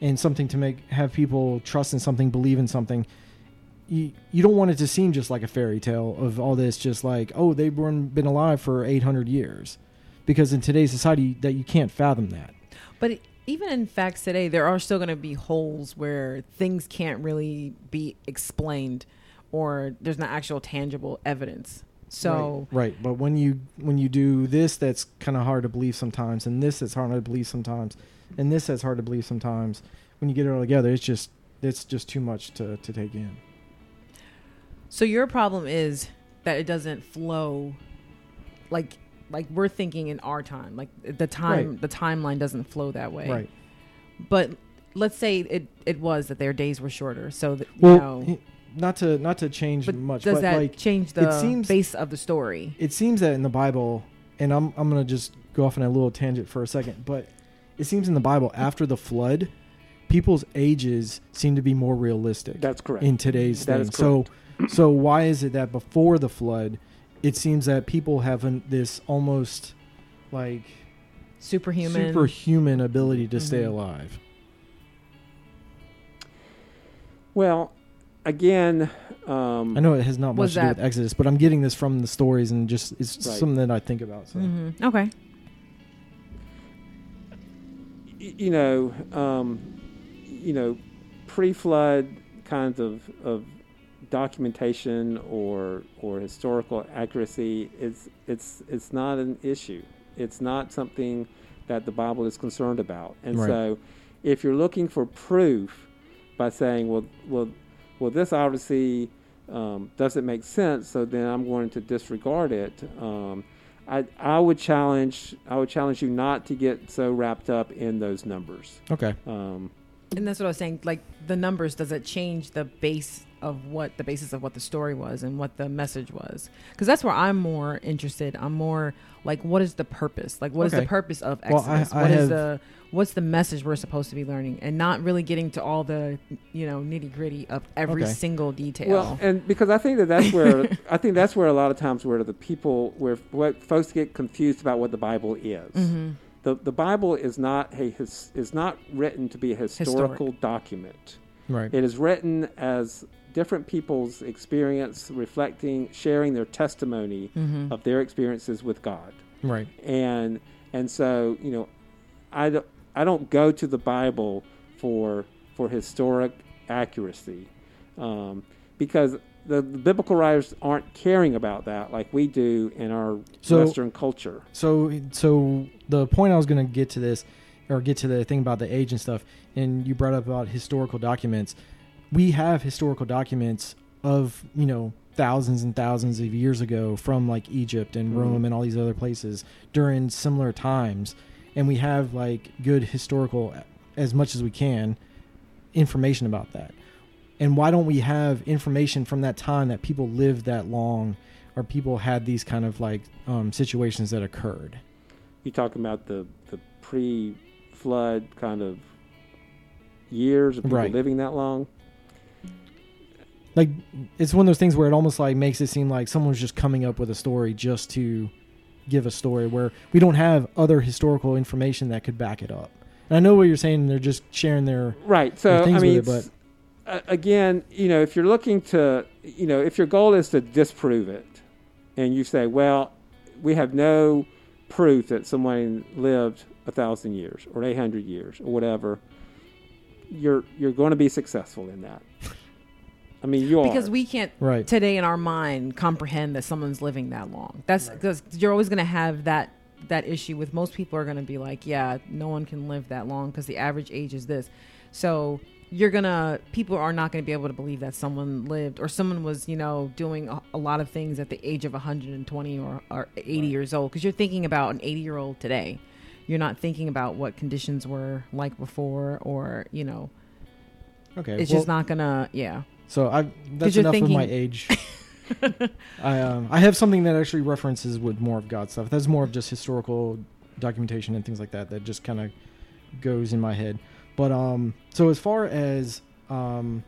and 0.00 0.18
something 0.18 0.48
to 0.48 0.56
make 0.56 0.86
have 0.90 1.12
people 1.12 1.60
trust 1.60 1.92
in 1.92 1.98
something, 1.98 2.30
believe 2.30 2.58
in 2.58 2.68
something. 2.68 3.06
You, 3.88 4.12
you 4.32 4.42
don't 4.42 4.54
want 4.56 4.70
it 4.70 4.78
to 4.78 4.86
seem 4.86 5.12
just 5.12 5.30
like 5.30 5.42
a 5.42 5.48
fairy 5.48 5.80
tale 5.80 6.14
of 6.18 6.38
all 6.38 6.54
this, 6.54 6.76
just 6.78 7.04
like 7.04 7.32
oh 7.34 7.54
they've 7.54 7.74
been 7.74 8.08
been 8.08 8.26
alive 8.26 8.60
for 8.60 8.84
eight 8.84 9.02
hundred 9.02 9.28
years, 9.28 9.78
because 10.28 10.52
in 10.52 10.60
today's 10.60 10.90
society 10.90 11.38
that 11.40 11.52
you 11.52 11.64
can't 11.64 11.90
fathom 11.90 12.28
that. 12.28 12.52
But 13.00 13.18
even 13.46 13.70
in 13.70 13.86
facts 13.86 14.24
today, 14.24 14.48
there 14.48 14.66
are 14.66 14.78
still 14.78 14.98
going 14.98 15.08
to 15.08 15.16
be 15.16 15.32
holes 15.32 15.96
where 15.96 16.42
things 16.52 16.86
can't 16.86 17.20
really 17.20 17.72
be 17.90 18.14
explained, 18.26 19.06
or 19.52 19.94
there's 20.02 20.18
not 20.18 20.28
actual 20.28 20.60
tangible 20.60 21.18
evidence. 21.24 21.82
So 22.10 22.68
right, 22.70 22.92
right. 22.92 23.02
but 23.02 23.14
when 23.14 23.38
you 23.38 23.60
when 23.78 23.96
you 23.96 24.10
do 24.10 24.46
this 24.46 24.76
that's 24.78 25.04
kind 25.18 25.36
of 25.36 25.44
hard 25.44 25.62
to 25.62 25.68
believe 25.68 25.94
sometimes 25.94 26.46
and 26.46 26.62
this 26.62 26.78
that's 26.78 26.94
hard 26.94 27.12
to 27.12 27.20
believe 27.20 27.46
sometimes 27.46 27.98
and 28.38 28.50
this 28.50 28.66
that's 28.68 28.80
hard 28.80 28.96
to 28.96 29.02
believe 29.02 29.26
sometimes 29.26 29.82
when 30.18 30.30
you 30.30 30.34
get 30.34 30.46
it 30.46 30.50
all 30.50 30.60
together 30.60 30.88
it's 30.88 31.04
just 31.04 31.30
it's 31.60 31.84
just 31.84 32.08
too 32.08 32.20
much 32.20 32.52
to, 32.52 32.78
to 32.78 32.94
take 32.94 33.14
in 33.14 33.36
So 34.88 35.04
your 35.04 35.26
problem 35.26 35.66
is 35.66 36.08
that 36.44 36.58
it 36.58 36.64
doesn't 36.64 37.04
flow 37.04 37.74
like 38.70 38.96
like 39.30 39.46
we're 39.50 39.68
thinking 39.68 40.08
in 40.08 40.20
our 40.20 40.42
time. 40.42 40.76
Like 40.76 40.88
the 41.18 41.26
time 41.26 41.70
Right. 41.70 41.80
the 41.80 41.88
timeline 41.88 42.38
doesn't 42.38 42.64
flow 42.64 42.92
that 42.92 43.12
way. 43.12 43.28
right 43.28 43.50
But 44.28 44.50
let's 44.94 45.16
say 45.16 45.40
it 45.40 45.66
it 45.86 46.00
was 46.00 46.28
that 46.28 46.38
their 46.38 46.52
days 46.52 46.80
were 46.80 46.90
shorter. 46.90 47.30
So 47.30 47.54
that 47.56 47.68
well 47.80 48.22
you 48.26 48.32
know 48.34 48.38
not 48.76 48.96
to 48.96 49.18
not 49.18 49.38
to 49.38 49.48
change 49.48 49.86
but 49.86 49.94
much 49.94 50.22
does 50.24 50.34
but 50.36 50.40
that 50.42 50.56
like 50.58 50.76
change 50.76 51.14
the 51.14 51.28
it 51.28 51.40
seems- 51.40 51.66
base 51.68 51.94
of 51.94 52.10
the 52.10 52.16
story? 52.16 52.74
it 52.78 52.92
seems 52.92 53.20
that 53.20 53.32
in 53.32 53.42
the 53.42 53.48
bible 53.48 54.04
and 54.38 54.52
i'm 54.52 54.74
i'm 54.76 54.90
going 54.90 55.02
to 55.02 55.08
just 55.08 55.32
go 55.54 55.64
off 55.64 55.78
on 55.78 55.82
a 55.84 55.88
little 55.88 56.10
tangent 56.10 56.46
for 56.48 56.62
a 56.62 56.66
second 56.66 57.02
but 57.06 57.26
it 57.78 57.84
seems 57.84 58.08
in 58.08 58.14
the 58.14 58.20
bible 58.20 58.50
after 58.54 58.84
the 58.84 58.96
flood 58.96 59.48
people's 60.10 60.44
ages 60.54 61.22
seem 61.32 61.56
to 61.56 61.62
be 61.62 61.72
more 61.72 61.96
realistic 61.96 62.60
That's 62.60 62.82
correct. 62.82 63.02
in 63.04 63.16
today's 63.16 63.64
That 63.64 63.78
thing. 63.80 63.88
is 63.88 63.94
So, 63.96 64.24
so 64.68 64.90
why 64.90 65.24
is 65.24 65.42
it 65.42 65.52
that 65.54 65.72
before 65.72 66.18
the 66.18 66.28
flood, 66.28 66.78
it 67.22 67.36
seems 67.36 67.66
that 67.66 67.86
people 67.86 68.20
have 68.20 68.44
an, 68.44 68.62
this 68.68 69.00
almost 69.06 69.74
like 70.32 70.62
Superhuman. 71.40 72.08
superhuman 72.08 72.80
ability 72.80 73.26
to 73.28 73.40
stay 73.40 73.62
Mhm. 73.62 73.68
alive? 73.68 74.18
well, 77.34 77.70
again, 78.24 78.90
um, 79.26 79.76
I 79.76 79.80
know 79.80 79.94
it 79.94 80.02
has 80.02 80.18
not 80.18 80.34
much 80.34 80.54
to 80.54 80.60
do 80.60 80.66
with 80.68 80.80
Exodus, 80.80 81.14
but 81.14 81.26
I'm 81.26 81.36
getting 81.36 81.62
this 81.62 81.74
from 81.74 82.00
the 82.00 82.08
stories 82.08 82.50
and 82.50 82.68
just 82.68 82.92
it's 82.98 83.16
Right. 83.16 83.38
something 83.38 83.54
that 83.56 83.70
I 83.70 83.78
think 83.78 84.00
about. 84.00 84.28
So. 84.28 84.40
hmm 84.40 84.70
Okay. 84.82 85.10
y- 88.20 88.34
you 88.36 88.50
know, 88.50 88.92
um, 89.12 89.60
you 90.26 90.52
know, 90.52 90.76
pre-flood 91.28 92.08
kinds 92.44 92.80
of, 92.80 93.08
of 93.22 93.44
documentation 94.10 95.18
or 95.30 95.82
or 96.00 96.20
historical 96.20 96.86
accuracy 96.94 97.70
is 97.80 98.08
it's 98.26 98.62
it's 98.68 98.92
not 98.92 99.18
an 99.18 99.38
issue. 99.42 99.82
It's 100.16 100.40
not 100.40 100.72
something 100.72 101.26
that 101.68 101.84
the 101.84 101.92
Bible 101.92 102.24
is 102.26 102.36
concerned 102.36 102.80
about. 102.80 103.14
And 103.22 103.38
Right. 103.38 103.46
so, 103.46 103.78
if 104.22 104.42
you're 104.42 104.54
looking 104.56 104.88
for 104.88 105.06
proof 105.06 105.86
by 106.36 106.48
saying, 106.48 106.88
well, 106.88 107.04
well, 107.28 107.48
well, 107.98 108.10
this 108.10 108.32
obviously 108.32 109.10
um, 109.48 109.90
doesn't 109.96 110.24
make 110.24 110.44
sense, 110.44 110.88
so 110.88 111.04
then 111.04 111.26
I'm 111.26 111.44
going 111.46 111.70
to 111.70 111.80
disregard 111.80 112.52
it. 112.52 112.72
Um, 113.00 113.44
I, 113.86 114.04
I 114.18 114.38
would 114.38 114.58
challenge 114.58 115.34
I 115.48 115.56
would 115.56 115.68
challenge 115.68 116.02
you 116.02 116.10
not 116.10 116.46
to 116.46 116.54
get 116.54 116.90
so 116.90 117.10
wrapped 117.12 117.48
up 117.48 117.72
in 117.72 117.98
those 118.00 118.26
numbers. 118.26 118.80
Okay. 118.90 119.14
Um, 119.26 119.70
And 120.16 120.26
that's 120.26 120.40
what 120.40 120.46
I 120.46 120.48
was 120.48 120.56
saying. 120.58 120.80
Like 120.84 121.00
the 121.26 121.36
numbers, 121.36 121.74
does 121.74 121.92
it 121.92 122.04
change 122.04 122.50
the 122.52 122.64
base 122.64 123.24
of 123.42 123.66
what 123.66 123.96
the 123.96 124.04
basis 124.04 124.32
of 124.32 124.42
what 124.42 124.54
the 124.54 124.60
story 124.60 124.94
was 124.94 125.22
and 125.22 125.38
what 125.38 125.56
the 125.56 125.68
message 125.68 126.10
was? 126.12 126.50
Because 126.72 126.86
that's 126.86 127.04
where 127.04 127.14
I'm 127.14 127.36
more 127.36 127.78
interested. 127.82 128.36
I'm 128.38 128.52
more 128.54 128.94
like, 129.24 129.42
what 129.42 129.62
is 129.62 129.74
the 129.74 129.84
purpose? 129.84 130.40
Like, 130.40 130.52
what 130.52 130.66
is 130.66 130.74
Okay. 130.74 130.82
the 130.82 130.88
purpose 130.88 131.22
of 131.22 131.40
Well, 131.48 131.64
I- 131.66 131.80
Exodus? 131.80 131.92
I 131.94 132.02
What 132.02 132.10
is 132.10 132.18
have- 132.20 132.28
the 132.28 132.60
what's 132.90 133.12
the 133.12 133.20
message 133.20 133.64
we're 133.66 133.76
supposed 133.76 134.08
to 134.08 134.16
be 134.16 134.24
learning, 134.24 134.58
and 134.62 134.78
not 134.78 135.02
really 135.04 135.22
getting 135.22 135.50
to 135.50 135.62
all 135.62 135.84
the 135.84 136.18
you 136.52 136.66
know 136.66 136.80
nitty 136.80 137.12
gritty 137.12 137.46
of 137.48 137.62
every 137.76 138.02
Okay. 138.04 138.12
single 138.12 138.50
detail. 138.52 138.88
well, 138.88 139.18
and 139.20 139.46
because 139.46 139.68
I 139.70 139.76
think 139.78 139.98
that 139.98 140.06
that's 140.08 140.32
where 140.32 140.68
I 140.90 140.96
think 140.96 141.14
that's 141.14 141.36
where 141.36 141.48
a 141.48 141.52
lot 141.52 141.70
of 141.70 141.76
times 141.76 142.04
where 142.06 142.22
the 142.24 142.32
people 142.32 142.94
where 142.96 143.16
what 143.30 143.62
folks 143.62 143.92
get 143.92 144.14
confused 144.14 144.60
about 144.60 144.78
what 144.78 144.90
the 144.90 144.96
Bible 144.96 145.34
is. 145.34 145.72
hmm 145.74 146.10
The 146.44 146.54
the 146.54 146.72
Bible 146.72 147.14
is 147.16 147.36
not 147.36 147.74
a 147.74 147.90
his, 147.90 148.30
is 148.34 148.54
not 148.54 148.78
written 148.94 149.28
to 149.30 149.38
be 149.38 149.52
a 149.52 149.56
historical 149.56 150.32
document. 150.40 151.18
Right. 151.48 151.72
It 151.74 151.82
is 151.84 151.96
written 151.98 152.48
as 152.56 153.04
different 153.32 153.66
people's 153.66 154.22
experience, 154.22 155.10
reflecting, 155.10 155.88
sharing 155.92 156.34
their 156.34 156.44
testimony 156.44 157.30
hmm 157.34 157.72
of 157.72 157.82
their 157.84 158.00
experiences 158.00 158.62
with 158.62 158.82
God. 158.82 159.12
right. 159.42 159.68
and 159.84 160.40
and 160.72 160.90
so 160.90 161.36
you 161.42 161.50
know 161.50 161.68
i 162.32 162.50
don't 162.50 162.66
i 162.94 163.04
don't 163.04 163.30
go 163.30 163.50
to 163.52 163.66
the 163.66 163.78
bible 163.78 164.42
for 164.76 165.24
for 165.54 165.68
historic 165.68 166.32
accuracy 166.68 167.48
um, 167.96 168.42
because 168.76 169.12
the, 169.46 169.62
the 169.62 169.78
biblical 169.78 170.14
writers 170.14 170.54
aren't 170.60 170.92
caring 170.94 171.34
about 171.34 171.64
that 171.64 171.90
like 171.92 172.12
we 172.12 172.26
do 172.26 172.70
in 172.76 172.90
our 172.90 173.18
So- 173.40 173.64
western 173.64 173.90
culture 173.90 174.42
So, 174.52 174.90
so 175.12 175.66
the 175.88 176.06
point 176.06 176.32
I 176.32 176.36
was 176.36 176.46
going 176.46 176.64
to 176.66 176.70
get 176.72 176.90
to 176.90 177.00
this, 177.00 177.24
or 177.70 177.80
get 177.80 177.96
to 177.98 178.08
the 178.08 178.24
thing 178.24 178.40
about 178.40 178.58
the 178.58 178.72
age 178.74 178.92
and 178.92 179.00
stuff, 179.00 179.24
and 179.56 179.86
you 179.86 179.94
brought 179.94 180.14
up 180.14 180.26
about 180.26 180.48
historical 180.48 180.98
documents. 180.98 181.54
We 182.12 182.30
have 182.32 182.62
historical 182.62 183.06
documents 183.06 183.74
of 184.02 184.44
you 184.54 184.66
know 184.66 184.92
thousands 185.14 185.62
and 185.62 185.74
thousands 185.74 186.20
of 186.20 186.26
years 186.32 186.60
ago 186.60 186.94
from 186.96 187.28
like 187.28 187.48
Egypt 187.50 187.96
and 187.96 188.12
Mhm. 188.12 188.16
Rome 188.16 188.44
and 188.44 188.54
all 188.54 188.62
these 188.62 188.76
other 188.76 188.94
places 188.94 189.44
during 189.72 190.10
similar 190.10 190.52
times, 190.52 191.16
and 191.56 191.66
we 191.66 191.76
have 191.76 192.14
like 192.14 192.52
good 192.62 192.84
historical, 192.84 193.52
as 193.96 194.14
much 194.14 194.34
as 194.34 194.42
we 194.42 194.50
can, 194.50 194.96
information 195.74 196.26
about 196.26 196.52
that. 196.52 196.72
And 197.40 197.56
why 197.56 197.70
don't 197.70 197.86
we 197.86 198.00
have 198.00 198.42
information 198.42 199.04
from 199.04 199.20
that 199.22 199.36
time 199.36 199.68
that 199.68 199.82
people 199.82 200.08
lived 200.08 200.44
that 200.46 200.66
long, 200.66 201.16
or 201.56 201.62
people 201.62 201.98
had 201.98 202.24
these 202.24 202.42
kind 202.44 202.64
of 202.64 202.80
like 202.80 203.02
um, 203.26 203.52
situations 203.52 204.10
that 204.10 204.22
occurred? 204.22 204.78
you 205.44 205.52
talking 205.52 205.80
about 205.80 206.06
the 206.06 206.26
the 206.50 206.58
pre-flood 206.82 208.26
kind 208.36 208.60
of 208.60 208.78
years 210.10 210.58
of 210.58 210.64
people 210.64 210.78
Right. 210.78 210.92
living 210.92 211.16
that 211.18 211.32
long 211.32 211.66
like 213.58 213.70
it's 214.18 214.32
one 214.32 214.46
of 214.46 214.46
those 214.46 214.58
things 214.58 214.76
where 214.76 214.86
it 214.88 214.92
almost 214.92 215.18
like 215.18 215.36
makes 215.36 215.60
it 215.60 215.66
seem 215.66 215.90
like 215.90 216.06
someone's 216.06 216.38
just 216.38 216.54
coming 216.54 216.84
up 216.84 217.00
with 217.00 217.10
a 217.10 217.14
story 217.14 217.52
just 217.52 217.90
to 217.90 218.30
give 218.88 219.04
a 219.04 219.10
story 219.10 219.48
where 219.48 219.72
we 219.92 219.98
don't 219.98 220.14
have 220.14 220.46
other 220.56 220.80
historical 220.80 221.34
information 221.34 221.88
that 221.88 222.04
could 222.04 222.16
back 222.16 222.40
it 222.40 222.52
up. 222.52 222.70
And 223.10 223.16
I 223.16 223.20
know 223.20 223.34
what 223.34 223.42
you're 223.48 223.56
saying; 223.56 223.88
they're 223.88 223.98
just 223.98 224.22
sharing 224.30 224.64
their 224.64 224.94
Right. 225.04 225.36
So 225.36 225.64
things 225.64 225.82
I 225.82 225.86
with 225.86 226.08
mean, 226.08 226.18
it, 226.20 226.30
but- 226.86 226.92
uh, 226.94 227.00
again, 227.08 227.64
you 227.70 227.88
know, 227.88 228.00
if 228.00 228.14
you're 228.14 228.26
looking 228.26 228.62
to, 228.62 229.04
you 229.24 229.46
know, 229.46 229.60
if 229.60 229.76
your 229.76 229.88
goal 229.88 230.14
is 230.14 230.28
to 230.30 230.40
disprove 230.40 231.08
it, 231.08 231.26
and 231.96 232.14
you 232.14 232.22
say, 232.22 232.46
well, 232.46 232.92
we 233.42 233.56
have 233.56 233.74
no 233.74 234.24
proof 234.68 235.08
that 235.08 235.26
someone 235.26 235.84
lived 235.96 236.44
a 236.68 236.70
thousand 236.70 237.14
years 237.14 237.46
or 237.52 237.64
eight 237.64 237.76
hundred 237.76 238.04
years 238.04 238.40
or 238.40 238.52
whatever, 238.52 239.00
you're 240.10 240.44
you're 240.56 240.70
going 240.72 240.90
to 240.90 240.96
be 240.96 241.08
successful 241.08 241.68
in 241.68 241.80
that. 241.82 242.02
I 243.22 243.26
mean, 243.26 243.48
you 243.48 243.60
are 243.60 243.64
because 243.64 243.90
we 243.90 244.04
can't 244.04 244.30
right. 244.38 244.66
today 244.66 244.96
in 244.96 245.04
our 245.04 245.16
mind 245.16 245.76
comprehend 245.76 246.36
that 246.36 246.44
someone's 246.44 246.80
living 246.80 247.10
that 247.10 247.30
long. 247.30 247.62
That's 247.66 247.88
because 247.88 248.22
you're 248.32 248.52
always 248.52 248.68
going 248.68 248.78
to 248.78 248.84
have 248.84 249.24
that 249.24 249.50
that 249.88 250.06
issue 250.06 250.36
with 250.36 250.52
most 250.52 250.72
people 250.72 250.98
are 250.98 251.04
going 251.04 251.16
to 251.16 251.22
be 251.22 251.38
like, 251.38 251.66
yeah, 251.66 251.98
no 252.08 252.28
one 252.28 252.44
can 252.44 252.68
live 252.68 252.88
that 252.88 253.06
long 253.06 253.30
because 253.30 253.46
the 253.46 253.56
average 253.56 253.90
age 253.90 254.14
is 254.14 254.26
this. 254.26 254.50
So 254.92 255.40
you're 255.70 255.90
gonna 255.90 256.40
people 256.52 256.76
are 256.76 256.92
not 256.92 257.12
going 257.12 257.22
to 257.22 257.26
be 257.26 257.32
able 257.32 257.48
to 257.48 257.52
believe 257.52 257.80
that 257.80 257.94
someone 257.94 258.46
lived 258.46 258.80
or 258.80 258.88
someone 258.88 259.22
was 259.22 259.48
you 259.48 259.56
know 259.56 259.92
doing 259.96 260.28
a, 260.28 260.40
a 260.54 260.58
lot 260.58 260.80
of 260.80 260.88
things 260.90 261.20
at 261.20 261.28
the 261.28 261.38
age 261.42 261.64
of 261.64 261.72
120 261.72 262.58
or, 262.58 262.82
or 262.90 263.08
80 263.16 263.46
years 263.46 263.74
old 263.74 263.90
because 263.90 264.02
you're 264.02 264.12
thinking 264.12 264.44
about 264.44 264.70
an 264.70 264.80
80 264.82 265.00
year 265.00 265.16
old 265.16 265.38
today 265.40 265.78
you're 266.26 266.38
not 266.38 266.58
thinking 266.58 266.88
about 266.88 267.16
what 267.16 267.36
conditions 267.36 267.86
were 267.86 268.24
like 268.32 268.56
before 268.58 269.18
or 269.22 269.66
you 269.70 269.84
know 269.84 270.08
Okay, 271.16 271.32
it's 271.32 271.50
well, 271.50 271.58
just 271.58 271.68
not 271.68 271.86
gonna 271.86 272.30
yeah 272.32 272.62
So 272.88 273.08
I 273.08 273.30
that's 273.52 273.76
enough 273.76 273.94
of 273.94 274.10
my 274.10 274.24
age. 274.24 274.68
I 276.02 276.20
um, 276.20 276.48
I 276.50 276.58
have 276.58 276.76
something 276.76 277.04
that 277.04 277.14
actually 277.14 277.42
references 277.42 277.98
with 277.98 278.20
more 278.20 278.38
of 278.38 278.48
God 278.48 278.70
stuff. 278.70 278.90
That's 278.90 279.06
more 279.06 279.24
of 279.24 279.32
just 279.32 279.50
historical 279.50 280.18
documentation 280.58 281.14
and 281.14 281.24
things 281.24 281.38
like 281.38 281.50
that. 281.52 281.70
That 281.70 281.84
just 281.84 282.02
kind 282.02 282.20
of 282.20 282.32
goes 283.00 283.32
in 283.32 283.40
my 283.40 283.52
head. 283.52 283.78
But 284.16 284.32
um, 284.32 284.74
so 284.92 285.10
as 285.10 285.18
far 285.18 285.44
as 285.44 286.02
um, 286.28 286.82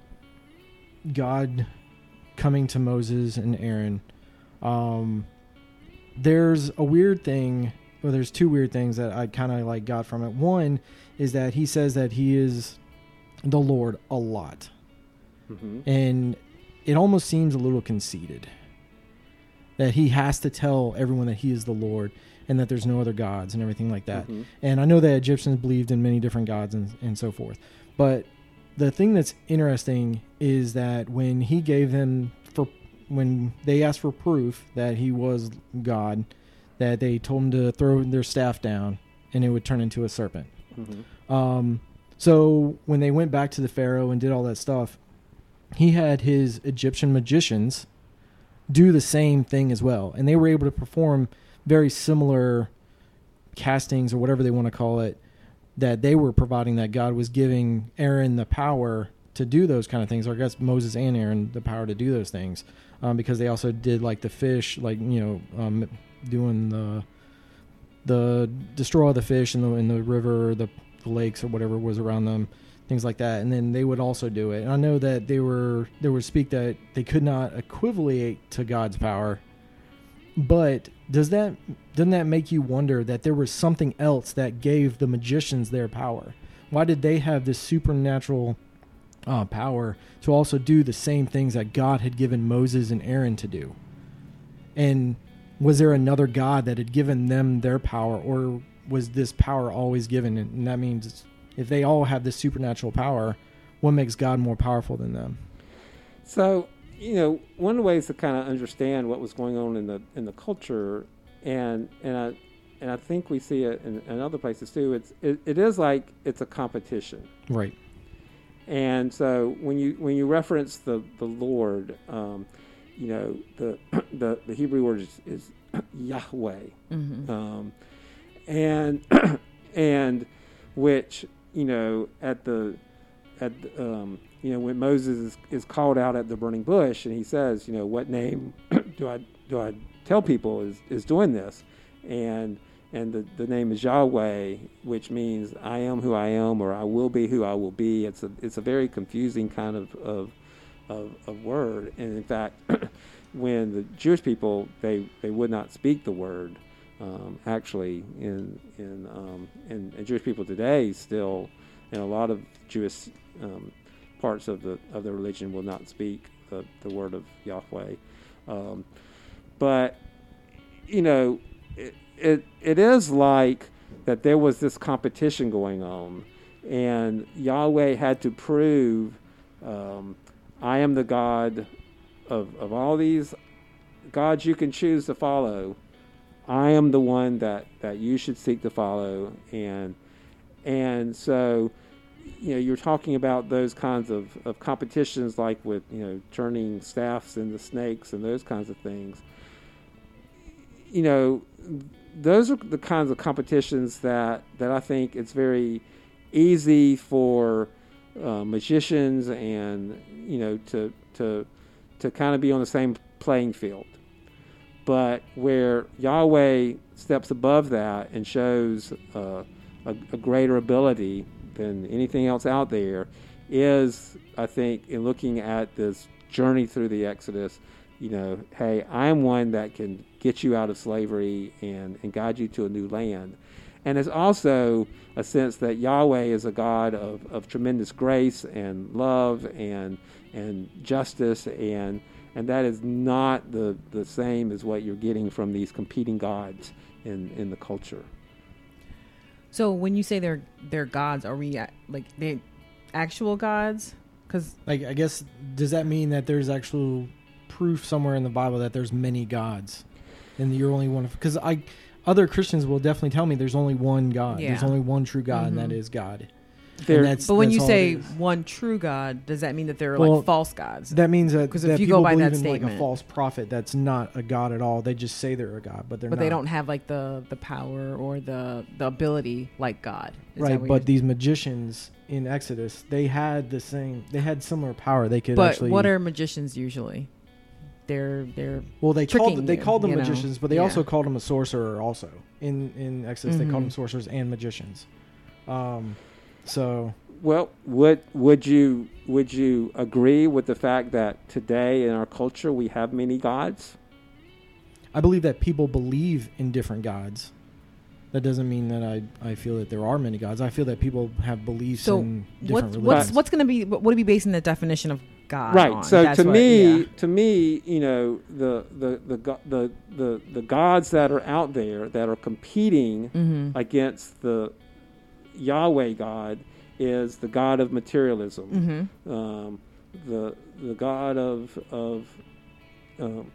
God 1.13 1.67
coming 2.37 2.67
to 2.69 2.79
Moses 2.79 3.37
and 3.37 3.59
Aaron, 3.61 4.01
um, 4.63 5.27
there's 6.17 6.71
a 6.77 6.85
weird 6.85 7.23
thing. 7.25 7.73
Well, 8.03 8.13
there's 8.13 8.31
two 8.31 8.49
weird 8.49 8.73
things 8.73 8.97
that 8.97 9.13
I 9.13 9.27
kind 9.27 9.53
of 9.53 9.67
like 9.67 9.85
got 9.85 10.07
from 10.07 10.25
it. 10.25 10.31
One 10.31 10.81
is 11.19 11.33
that 11.33 11.55
he 11.55 11.67
says 11.67 11.95
that 11.95 12.13
he 12.13 12.37
is 12.37 12.79
the 13.45 13.61
Lord 13.61 13.99
a 14.11 14.17
lot, 14.17 14.71
hmm 15.59 15.81
and 15.87 16.37
it 16.87 16.97
almost 16.97 17.27
seems 17.27 17.55
a 17.55 17.59
little 17.59 17.81
conceited 17.83 18.49
that 19.77 19.95
he 19.95 20.09
has 20.09 20.39
to 20.41 20.51
tell 20.51 20.95
everyone 20.99 21.27
that 21.27 21.35
he 21.35 21.53
is 21.53 21.65
the 21.65 21.73
Lord 21.73 22.13
and 22.49 22.59
that 22.59 22.69
there's 22.69 22.87
no 22.87 23.01
other 23.01 23.13
gods 23.13 23.55
and 23.55 23.63
everything 23.63 23.91
like 23.91 24.07
that. 24.07 24.27
Mhm. 24.29 24.45
And 24.63 24.81
I 24.81 24.85
know 24.85 24.99
that 25.01 25.15
Egyptians 25.17 25.59
believed 25.61 25.91
in 25.91 26.03
many 26.03 26.21
different 26.21 26.47
gods 26.49 26.75
and, 26.75 26.91
and 27.01 27.17
so 27.19 27.31
forth. 27.33 27.59
But 27.97 28.27
the 28.77 28.91
thing 28.91 29.15
that's 29.15 29.35
interesting 29.49 30.21
is 30.41 30.73
that 30.75 31.09
when 31.09 31.43
he 31.43 31.61
gave 31.61 31.93
them 31.93 32.33
for 32.55 32.67
when 33.09 33.53
they 33.65 33.83
asked 33.83 34.01
for 34.01 34.13
proof 34.13 34.65
that 34.75 34.97
he 34.97 35.11
was 35.13 35.51
God, 35.83 36.25
that 36.79 37.01
they 37.01 37.19
told 37.19 37.45
him 37.45 37.51
to 37.53 37.73
throw 37.73 38.03
their 38.05 38.23
staff 38.23 38.61
down 38.63 38.99
and 39.33 39.45
it 39.45 39.51
would 39.51 39.65
turn 39.65 39.81
into 39.81 40.05
a 40.05 40.09
serpent. 40.09 40.47
Mhm. 40.79 41.33
Um, 41.33 41.81
so 42.19 42.79
when 42.87 43.01
they 43.01 43.11
went 43.11 43.31
back 43.31 43.51
to 43.53 43.61
the 43.61 43.69
Pharaoh 43.69 44.11
and 44.11 44.21
did 44.21 44.31
all 44.33 44.43
that 44.45 44.57
stuff, 44.57 44.99
he 45.77 45.93
had 45.93 46.23
his 46.23 46.61
Egyptian 46.65 47.13
magicians 47.13 47.87
do 48.71 48.93
the 48.93 49.01
same 49.01 49.45
thing 49.45 49.73
as 49.73 49.83
well, 49.83 50.15
and 50.17 50.29
they 50.29 50.37
were 50.37 50.49
able 50.49 50.67
to 50.67 50.73
perform 50.73 51.29
very 51.67 51.91
similar 51.91 52.71
castings 53.57 54.15
or 54.15 54.19
whatever 54.19 54.43
they 54.43 54.51
want 54.51 54.67
to 54.67 54.71
call 54.71 55.01
it 55.01 55.21
that 55.77 56.03
they 56.03 56.15
were 56.15 56.33
providing 56.33 56.77
that 56.77 56.93
God 56.93 57.15
was 57.15 57.29
giving 57.29 57.91
Aaron 57.99 58.37
the 58.37 58.47
power 58.47 59.11
to 59.35 59.45
do 59.45 59.67
those 59.67 59.87
kind 59.87 60.03
of 60.03 60.09
things, 60.09 60.27
or 60.27 60.33
I 60.33 60.37
guess 60.37 60.59
Moses 60.61 60.97
and 60.97 61.17
Aaron 61.17 61.51
the 61.53 61.61
power 61.61 61.87
to 61.87 61.95
do 61.95 62.13
those 62.13 62.31
things, 62.31 62.65
um, 63.03 63.17
because 63.17 63.39
they 63.39 63.49
also 63.49 63.73
did 63.73 64.03
like 64.03 64.21
the 64.21 64.29
fish, 64.29 64.79
like 64.79 64.99
you 65.01 65.21
know, 65.21 65.63
um, 65.63 65.89
doing 66.29 66.69
the 66.69 67.05
the 68.05 68.51
destroy 68.75 69.13
the 69.13 69.23
fish 69.23 69.55
in 69.55 69.63
the 69.63 69.75
in 69.77 69.89
the 69.89 70.03
river, 70.03 70.55
the, 70.55 70.69
the 71.03 71.09
lakes, 71.09 71.43
or 71.45 71.49
whatever 71.49 71.79
was 71.79 71.99
around 71.99 72.25
them, 72.25 72.49
things 72.91 73.05
like 73.05 73.19
that. 73.19 73.41
And 73.41 73.53
then 73.53 73.71
they 73.71 73.85
would 73.85 74.01
also 74.01 74.29
do 74.29 74.51
it. 74.51 74.63
And 74.63 74.73
I 74.73 74.75
know 74.75 74.99
that 74.99 75.29
they 75.29 75.39
were 75.39 75.89
there 76.01 76.11
was 76.11 76.27
speak 76.27 76.51
that 76.51 76.77
they 76.95 77.05
could 77.05 77.23
not 77.23 77.57
equivalate 77.57 78.51
to 78.51 78.65
God's 78.65 78.99
power. 78.99 79.39
But 80.37 80.89
does 81.09 81.31
that 81.31 81.55
doesn't 81.95 82.11
that 82.11 82.27
make 82.27 82.51
you 82.51 82.61
wonder 82.61 83.05
that 83.05 83.23
there 83.23 83.33
was 83.33 83.53
something 83.53 83.95
else 84.01 84.33
that 84.33 84.61
gave 84.61 84.99
the 84.99 85.07
magicians 85.07 85.71
their 85.71 85.87
power? 85.87 86.35
Why 86.71 86.85
did 86.85 87.01
they 87.01 87.21
have 87.21 87.45
this 87.45 87.61
supernatural 87.61 88.57
uh, 89.25 89.45
power 89.45 89.97
to 90.23 90.33
also 90.33 90.59
do 90.59 90.83
the 90.83 90.93
same 90.93 91.29
things 91.29 91.55
that 91.55 91.73
God 91.73 92.01
had 92.01 92.17
given 92.17 92.49
Moses 92.49 92.91
and 92.91 93.03
Aaron 93.05 93.37
to 93.37 93.47
do? 93.47 93.77
And 94.75 95.15
was 95.61 95.79
there 95.79 95.93
another 95.93 96.27
God 96.27 96.65
that 96.65 96.79
had 96.79 96.91
given 96.91 97.27
them 97.27 97.61
their 97.61 97.79
power, 97.79 98.17
or 98.17 98.63
was 98.89 99.11
this 99.11 99.31
power 99.31 99.71
always 99.71 100.09
given? 100.09 100.37
And 100.37 100.67
that 100.67 100.81
means 100.81 101.25
if 101.57 101.69
they 101.69 101.83
all 101.85 102.05
have 102.05 102.25
this 102.25 102.37
supernatural 102.37 102.93
power, 102.93 103.37
what 103.81 103.93
makes 103.93 104.15
God 104.15 104.39
more 104.39 104.57
powerful 104.57 104.97
than 104.97 105.13
them? 105.13 105.39
So, 106.25 106.69
you 106.99 107.15
know, 107.15 107.41
one 107.57 107.73
of 107.73 107.77
the 107.79 107.83
ways 107.83 108.07
to 108.07 108.15
kind 108.15 108.37
of 108.37 108.47
understand 108.47 109.09
what 109.09 109.21
was 109.21 109.33
going 109.33 109.57
on 109.57 109.77
in 109.77 109.87
the 109.87 110.01
in 110.15 110.25
the 110.27 110.33
culture, 110.33 111.07
and 111.43 111.89
and 112.03 112.17
I 112.17 112.33
and 112.81 112.91
I 112.91 112.97
think 112.97 113.31
we 113.31 113.39
see 113.39 113.65
it 113.65 113.83
in, 113.85 114.01
in 114.09 114.21
other 114.21 114.39
places 114.39 114.71
too. 114.71 114.93
It's 114.95 115.13
it, 115.23 115.39
it 115.47 115.59
is 115.59 115.79
like 115.79 116.13
it's 116.25 116.41
a 116.41 116.47
competition, 116.47 117.27
Right. 117.49 117.75
and 118.67 119.13
so 119.13 119.57
when 119.61 119.79
you 119.79 119.97
when 119.99 120.15
you 120.17 120.27
reference 120.27 120.77
the 120.79 121.03
the 121.19 121.25
Lord, 121.25 121.99
um, 122.09 122.47
you 122.97 123.09
know 123.09 123.39
the 123.57 123.79
the 124.13 124.39
the 124.47 124.55
Hebrew 124.55 124.85
word 124.85 125.01
is, 125.01 125.21
is 125.27 125.51
Yahweh, 125.99 126.61
hmm 126.91 127.31
um, 127.31 127.73
and 128.47 129.01
and 129.75 130.27
which 130.75 131.27
you 131.53 131.65
know 131.65 132.09
at 132.23 132.45
the 132.45 132.77
at 133.41 133.53
um, 133.79 134.19
you 134.43 134.53
know 134.53 134.59
when 134.59 134.79
Moses 134.79 135.19
is, 135.19 135.39
is 135.51 135.65
called 135.65 135.99
out 135.99 136.17
at 136.17 136.29
the 136.29 136.37
burning 136.37 136.63
bush 136.63 137.07
and 137.07 137.15
he 137.15 137.25
says 137.25 137.67
you 137.67 137.75
know 137.75 137.87
what 137.87 138.09
name 138.09 138.53
do 138.97 139.09
I 139.09 139.25
do 139.49 139.61
I 139.61 139.75
tell 140.05 140.23
people 140.23 140.63
is 140.63 140.81
is 140.89 141.05
doing 141.05 141.33
this? 141.33 141.65
And 142.09 142.59
and 142.93 143.13
the, 143.13 143.25
the 143.37 143.47
name 143.47 143.73
is 143.73 143.83
Yahweh 143.83 144.57
which 144.83 145.11
means 145.11 145.55
I 145.63 145.79
am 145.79 146.01
who 146.01 146.15
I 146.15 146.29
am 146.29 146.61
or 146.61 146.73
I 146.73 146.85
will 146.85 147.11
be 147.11 147.27
who 147.27 147.45
I 147.45 147.55
will 147.55 147.71
be. 147.71 148.07
It's 148.07 148.23
a 148.23 148.31
it's 148.43 148.57
a 148.57 148.63
very 148.63 148.89
confusing 148.89 149.49
kind 149.49 149.77
of 149.77 149.95
of 149.97 150.31
of, 150.89 151.15
of 151.27 151.45
word. 151.45 151.93
And 151.99 152.17
in 152.17 152.25
fact 152.25 152.55
when 153.33 153.73
the 153.73 153.83
Jewish 153.97 154.23
people 154.23 154.69
they 154.81 155.11
they 155.23 155.31
would 155.31 155.51
not 155.51 155.73
speak 155.73 156.05
the 156.05 156.13
word 156.13 156.59
um, 157.01 157.39
actually 157.47 158.05
in 158.19 158.59
in, 158.79 159.07
um, 159.07 159.49
in 159.69 159.93
in 159.97 160.05
Jewish 160.05 160.23
people 160.23 160.45
today 160.45 160.93
still 160.93 161.49
and 161.93 162.01
a 162.01 162.05
lot 162.05 162.31
of 162.31 162.41
Jewish 162.69 163.09
um, 163.43 163.73
parts 164.21 164.49
of 164.49 164.63
the 164.63 164.79
of 164.93 165.05
the 165.05 165.13
religion 165.13 165.53
will 165.53 165.63
not 165.63 165.89
speak 165.89 166.25
the, 166.51 166.65
the 166.83 166.91
word 166.91 167.15
of 167.15 167.25
Yahweh. 167.45 167.95
Um, 168.49 168.85
but 169.59 169.97
you 170.87 171.03
know 171.03 171.41
it, 171.77 171.95
it 172.19 172.45
it 172.61 172.79
is 172.79 173.11
like 173.11 173.69
that 174.05 174.23
there 174.23 174.39
was 174.39 174.61
this 174.61 174.79
competition 174.79 175.51
going 175.51 175.83
on 175.83 176.25
and 176.69 177.27
Yahweh 177.35 177.95
had 177.95 178.21
to 178.23 178.31
prove 178.31 179.15
um, 179.65 180.17
I 180.63 180.79
am 180.79 180.95
the 180.95 181.05
God 181.05 181.67
of, 182.29 182.55
of 182.57 182.73
all 182.73 182.97
these 182.97 183.35
gods 184.13 184.45
you 184.45 184.55
can 184.55 184.73
choose 184.73 185.07
to 185.07 185.15
follow 185.15 185.77
I 186.51 186.71
am 186.71 186.91
the 186.91 186.99
one 186.99 187.39
that, 187.39 187.67
that 187.81 187.99
you 187.99 188.17
should 188.17 188.37
seek 188.37 188.61
to 188.63 188.71
follow, 188.71 189.33
and 189.53 189.95
and 190.65 191.15
so 191.15 191.71
you 192.41 192.55
know 192.55 192.61
you're 192.61 192.77
talking 192.77 193.15
about 193.15 193.49
those 193.49 193.73
kinds 193.73 194.11
of, 194.11 194.37
of 194.45 194.59
competitions 194.59 195.39
like 195.39 195.65
with 195.65 195.85
you 195.93 196.05
know 196.05 196.21
turning 196.33 196.81
staffs 196.81 197.37
into 197.37 197.57
snakes 197.57 198.13
and 198.13 198.25
those 198.25 198.43
kinds 198.43 198.69
of 198.69 198.77
things. 198.79 199.23
You 200.91 201.03
know, 201.03 201.43
those 202.21 202.51
are 202.51 202.57
the 202.57 202.79
kinds 202.79 203.13
of 203.13 203.17
competitions 203.17 204.01
that 204.01 204.43
that 204.59 204.73
I 204.73 204.81
think 204.81 205.15
it's 205.15 205.33
very 205.33 205.81
easy 206.33 206.97
for 206.97 207.69
uh, 208.21 208.43
magicians 208.45 209.29
and 209.29 210.03
you 210.27 210.41
know 210.41 210.59
to 210.67 210.93
to 211.15 211.47
to 212.01 212.11
kind 212.11 212.35
of 212.35 212.41
be 212.41 212.51
on 212.51 212.59
the 212.59 212.67
same 212.67 212.97
playing 213.21 213.53
field 213.53 213.87
but 214.91 215.23
where 215.37 215.87
Yahweh 216.01 216.73
steps 216.97 217.31
above 217.31 217.69
that 217.69 218.11
and 218.11 218.27
shows 218.27 218.93
uh, 219.15 219.45
a, 219.87 219.91
a 219.91 220.17
greater 220.17 220.57
ability 220.57 221.25
than 221.55 221.87
anything 221.87 222.27
else 222.27 222.45
out 222.45 222.71
there 222.71 223.07
is, 223.49 224.17
I 224.37 224.47
think, 224.47 224.89
in 224.89 225.05
looking 225.05 225.39
at 225.39 225.77
this 225.77 226.09
journey 226.29 226.67
through 226.67 226.89
the 226.89 227.07
Exodus, 227.07 227.61
you 228.01 228.11
know, 228.11 228.41
hey, 228.57 228.85
I'm 228.91 229.23
one 229.23 229.53
that 229.53 229.77
can 229.77 230.05
get 230.19 230.43
you 230.43 230.57
out 230.57 230.71
of 230.71 230.77
slavery 230.77 231.55
and, 231.61 231.97
and 232.03 232.13
guide 232.13 232.41
you 232.41 232.49
to 232.49 232.67
a 232.67 232.69
new 232.69 232.89
land. 232.89 233.37
And 233.85 233.97
it's 233.97 234.09
also 234.09 234.89
a 235.15 235.23
sense 235.23 235.55
that 235.59 235.77
Yahweh 235.77 236.25
is 236.25 236.47
a 236.47 236.53
God 236.53 236.97
of, 236.97 237.25
of 237.33 237.47
tremendous 237.47 237.93
grace 237.93 238.45
and 238.45 238.93
love 238.93 239.47
and 239.57 239.99
and 240.33 240.69
justice 240.83 241.47
and 241.47 242.01
and 242.35 242.49
that 242.49 242.65
is 242.65 242.83
not 242.83 243.51
the, 243.53 243.77
the 243.91 244.05
same 244.05 244.53
as 244.53 244.65
what 244.65 244.83
you're 244.83 244.97
getting 244.97 245.31
from 245.31 245.53
these 245.53 245.73
competing 245.73 246.19
gods 246.19 246.73
in, 247.05 247.31
in 247.37 247.51
the 247.51 247.57
culture. 247.57 248.05
So 249.51 249.73
when 249.73 249.97
you 249.97 250.03
say 250.03 250.19
they're 250.21 250.43
they're 250.71 250.87
gods, 250.87 251.25
are 251.25 251.35
we 251.37 251.59
uh, 251.59 251.67
like 251.89 252.05
they 252.19 252.41
actual 252.95 253.37
gods? 253.37 253.95
Because 254.27 254.55
Like, 254.67 254.85
I 254.85 254.93
guess, 254.93 255.25
does 255.57 255.73
that 255.73 255.87
mean 255.87 256.11
that 256.11 256.27
there's 256.27 256.49
actual 256.49 257.09
proof 257.49 257.85
somewhere 257.85 258.15
in 258.15 258.23
the 258.23 258.31
Bible 258.31 258.59
that 258.61 258.73
there's 258.73 258.93
many 258.93 259.25
gods, 259.25 259.85
and 260.39 260.55
you're 260.55 260.71
only 260.71 260.87
one 260.87 261.05
of? 261.05 261.11
Because 261.13 261.37
I, 261.37 261.65
other 262.07 262.29
Christians 262.29 262.65
will 262.65 262.79
definitely 262.79 263.11
tell 263.11 263.27
me 263.27 263.35
there's 263.35 263.57
only 263.57 263.75
one 263.75 264.11
God. 264.11 264.39
There's 264.39 264.63
only 264.63 264.79
one 264.79 265.05
true 265.05 265.23
God, 265.23 265.49
and 265.49 265.59
that 265.59 265.71
Mhm. 265.71 265.79
is 265.79 265.89
God. 265.89 266.29
There- 266.87 267.03
that's, 267.03 267.27
but 267.27 267.35
when 267.35 267.49
that's 267.51 267.61
you 267.61 267.67
say 267.67 267.95
one 268.17 268.45
true 268.45 268.79
God, 268.79 269.27
does 269.27 269.41
that 269.43 269.55
mean 269.55 269.67
that 269.69 269.79
there 269.79 269.95
are 269.95 269.99
Well, 269.99 270.17
like 270.17 270.25
false 270.27 270.53
gods? 270.53 270.91
that 270.91 271.11
means 271.11 271.33
that 271.33 271.51
'Cause 271.51 271.65
if 271.65 271.69
that 271.73 271.81
you 271.81 271.87
go 271.87 271.97
people 271.99 272.03
by 272.05 272.15
that 272.17 272.33
believe 272.33 272.47
in 272.57 272.63
like 272.69 272.73
a 272.75 272.79
false 272.79 273.03
prophet 273.03 273.49
that's 273.51 273.75
not 273.75 274.15
a 274.17 274.23
god 274.23 274.53
at 274.53 274.61
all. 274.63 274.83
They 274.83 274.95
just 274.95 275.19
say 275.19 275.35
they're 275.35 275.57
a 275.57 275.61
god, 275.61 275.87
but 275.89 276.01
they're 276.01 276.11
but 276.11 276.19
not. 276.19 276.23
they 276.23 276.29
don't 276.31 276.47
have 276.47 276.69
like 276.69 276.87
the 276.87 277.23
the 277.29 277.37
power 277.37 277.95
or 277.95 278.21
the 278.21 278.65
the 278.79 278.87
ability 278.87 279.51
like 279.59 279.83
God. 279.83 280.13
Is 280.37 280.43
right, 280.43 280.63
but 280.65 280.87
these 280.87 281.03
magicians 281.03 281.91
in 282.09 282.27
Exodus, 282.27 282.85
they 282.91 283.07
had 283.07 283.51
the 283.51 283.61
same. 283.61 284.05
They 284.11 284.21
had 284.21 284.43
similar 284.43 284.75
power. 284.75 285.09
They 285.09 285.21
could 285.21 285.37
but 285.37 285.51
actually. 285.53 285.71
what 285.71 285.87
are 285.87 285.99
magicians 285.99 286.57
usually? 286.57 287.09
They're 287.87 288.25
they're 288.37 288.63
well, 288.81 288.93
they 288.93 289.07
called 289.07 289.31
tricking 289.33 289.47
they 289.47 289.57
called 289.57 289.83
them 289.83 289.91
you 289.91 289.97
know? 289.97 290.03
magicians, 290.03 290.39
but 290.39 290.49
they 290.51 290.57
Yeah. 290.57 290.63
also 290.63 290.85
called 290.85 291.07
them 291.07 291.17
a 291.17 291.21
sorcerer. 291.21 291.81
Also 291.83 292.09
in 292.41 292.73
in 292.79 293.05
Exodus, 293.05 293.37
they 293.37 293.45
called 293.45 293.63
Mhm. 293.63 293.67
them 293.67 293.71
sorcerers 293.71 294.07
and 294.07 294.31
magicians. 294.31 294.87
Um, 295.49 295.97
so 296.51 296.95
Well, 297.23 297.51
would 297.67 298.01
would 298.15 298.47
you 298.47 298.89
would 299.07 299.33
you 299.33 299.71
agree 299.75 300.27
with 300.27 300.47
the 300.47 300.55
fact 300.55 300.93
that 300.93 301.29
today 301.29 301.85
in 301.87 301.91
our 301.91 302.07
culture 302.07 302.53
we 302.53 302.69
have 302.69 302.93
many 302.93 303.19
gods? 303.19 303.77
I 304.95 305.01
believe 305.01 305.23
that 305.23 305.41
people 305.41 305.69
believe 305.69 306.29
in 306.39 306.51
different 306.53 306.83
gods. 306.83 307.33
That 308.13 308.23
doesn't 308.23 308.49
mean 308.49 308.67
that 308.69 308.83
I, 308.83 309.31
I 309.31 309.35
feel 309.37 309.57
that 309.59 309.71
there 309.71 309.87
are 309.87 309.97
many 309.97 310.19
gods. 310.19 310.41
I 310.41 310.51
feel 310.51 310.65
that 310.65 310.81
people 310.81 311.11
have 311.23 311.45
beliefs 311.45 311.83
So 311.83 311.99
in 312.01 312.27
what's 312.27 312.41
different 312.41 312.51
what's 312.51 312.77
religions. 312.77 312.85
what's 312.87 313.13
what's 313.17 313.31
going 313.31 313.39
to 313.39 313.45
be 313.45 313.65
what 313.65 313.83
would 313.85 313.95
be 313.97 314.03
basing 314.03 314.33
the 314.33 314.41
definition 314.41 314.91
of 314.91 315.01
God? 315.29 315.55
right. 315.55 315.71
on? 315.71 315.85
So 315.85 316.03
That's 316.03 316.17
to 316.19 316.25
what- 316.25 316.33
me, 316.33 316.79
yeah. 316.79 316.85
to 316.97 317.07
me, 317.07 317.63
you 317.65 317.79
know, 317.79 318.21
the 318.37 318.65
the 318.83 319.01
the 319.07 319.17
the 319.47 319.71
the 319.97 320.21
the 320.33 320.43
gods 320.43 320.91
that 320.91 321.13
are 321.13 321.23
out 321.23 321.53
there 321.53 321.89
that 321.91 322.09
are 322.09 322.17
competing 322.17 323.11
Mhm. 323.11 323.55
against 323.55 324.21
the 324.23 324.53
Yahweh 325.41 325.93
God 325.95 326.39
is 326.79 327.17
the 327.17 327.29
God 327.29 327.61
of 327.61 327.73
materialism. 327.73 328.89
Mhm. 329.07 329.13
um, 329.13 329.59
the 330.07 330.37
the 330.63 330.75
god 330.75 331.17
of 331.17 331.59
of 331.73 332.07
um, 333.01 333.31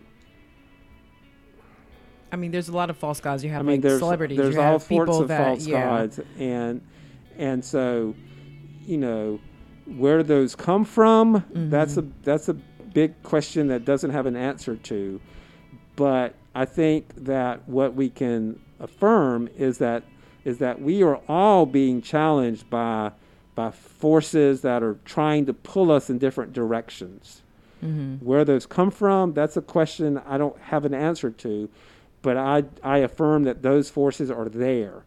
I 2.31 2.37
mean, 2.37 2.51
there's 2.51 2.69
a 2.69 2.73
lot 2.73 2.89
of 2.89 2.97
false 2.97 3.19
gods. 3.19 3.43
You 3.43 3.49
have 3.51 3.61
I 3.61 3.63
mean 3.63 3.75
like 3.77 3.81
there's 3.81 3.99
celebrities. 3.99 4.37
there's 4.37 4.55
you 4.55 4.61
all 4.61 4.79
sorts 4.79 5.17
of 5.17 5.27
that, 5.29 5.43
false 5.45 5.67
yeah. 5.67 5.85
gods 5.85 6.19
and 6.37 6.81
and 7.37 7.63
so 7.63 8.15
you 8.85 8.97
know 8.97 9.39
where 9.85 10.17
do 10.17 10.23
those 10.23 10.55
come 10.55 10.83
from 10.85 11.43
that's 11.53 11.97
a 11.97 12.05
that's 12.23 12.49
a 12.49 12.53
big 12.53 13.21
question 13.23 13.67
that 13.67 13.85
doesn't 13.85 14.11
have 14.11 14.25
an 14.25 14.35
answer 14.35 14.75
to 14.77 15.19
but 15.95 16.33
I 16.55 16.65
think 16.65 17.13
that 17.25 17.67
what 17.67 17.93
we 17.95 18.09
can 18.09 18.59
affirm 18.79 19.49
is 19.57 19.77
that 19.79 20.03
is 20.45 20.59
that 20.59 20.81
we 20.81 21.03
are 21.03 21.19
all 21.27 21.65
being 21.65 22.01
challenged 22.01 22.69
by 22.69 23.11
by 23.55 23.71
forces 23.71 24.61
that 24.61 24.83
are 24.83 24.97
trying 25.05 25.45
to 25.45 25.53
pull 25.53 25.89
us 25.89 26.09
in 26.09 26.17
different 26.17 26.51
directions 26.51 27.41
Mhm. 27.81 28.21
where 28.21 28.43
those 28.43 28.65
come 28.65 28.91
from, 28.91 29.33
that's 29.33 29.55
a 29.55 29.61
question 29.61 30.17
I 30.27 30.37
don't 30.37 30.57
have 30.59 30.83
an 30.85 30.93
answer 30.93 31.29
to, 31.29 31.69
but 32.21 32.35
I, 32.35 32.63
I 32.83 32.97
affirm 32.99 33.43
that 33.43 33.61
those 33.61 33.89
forces 33.89 34.29
are 34.29 34.49
there 34.49 35.03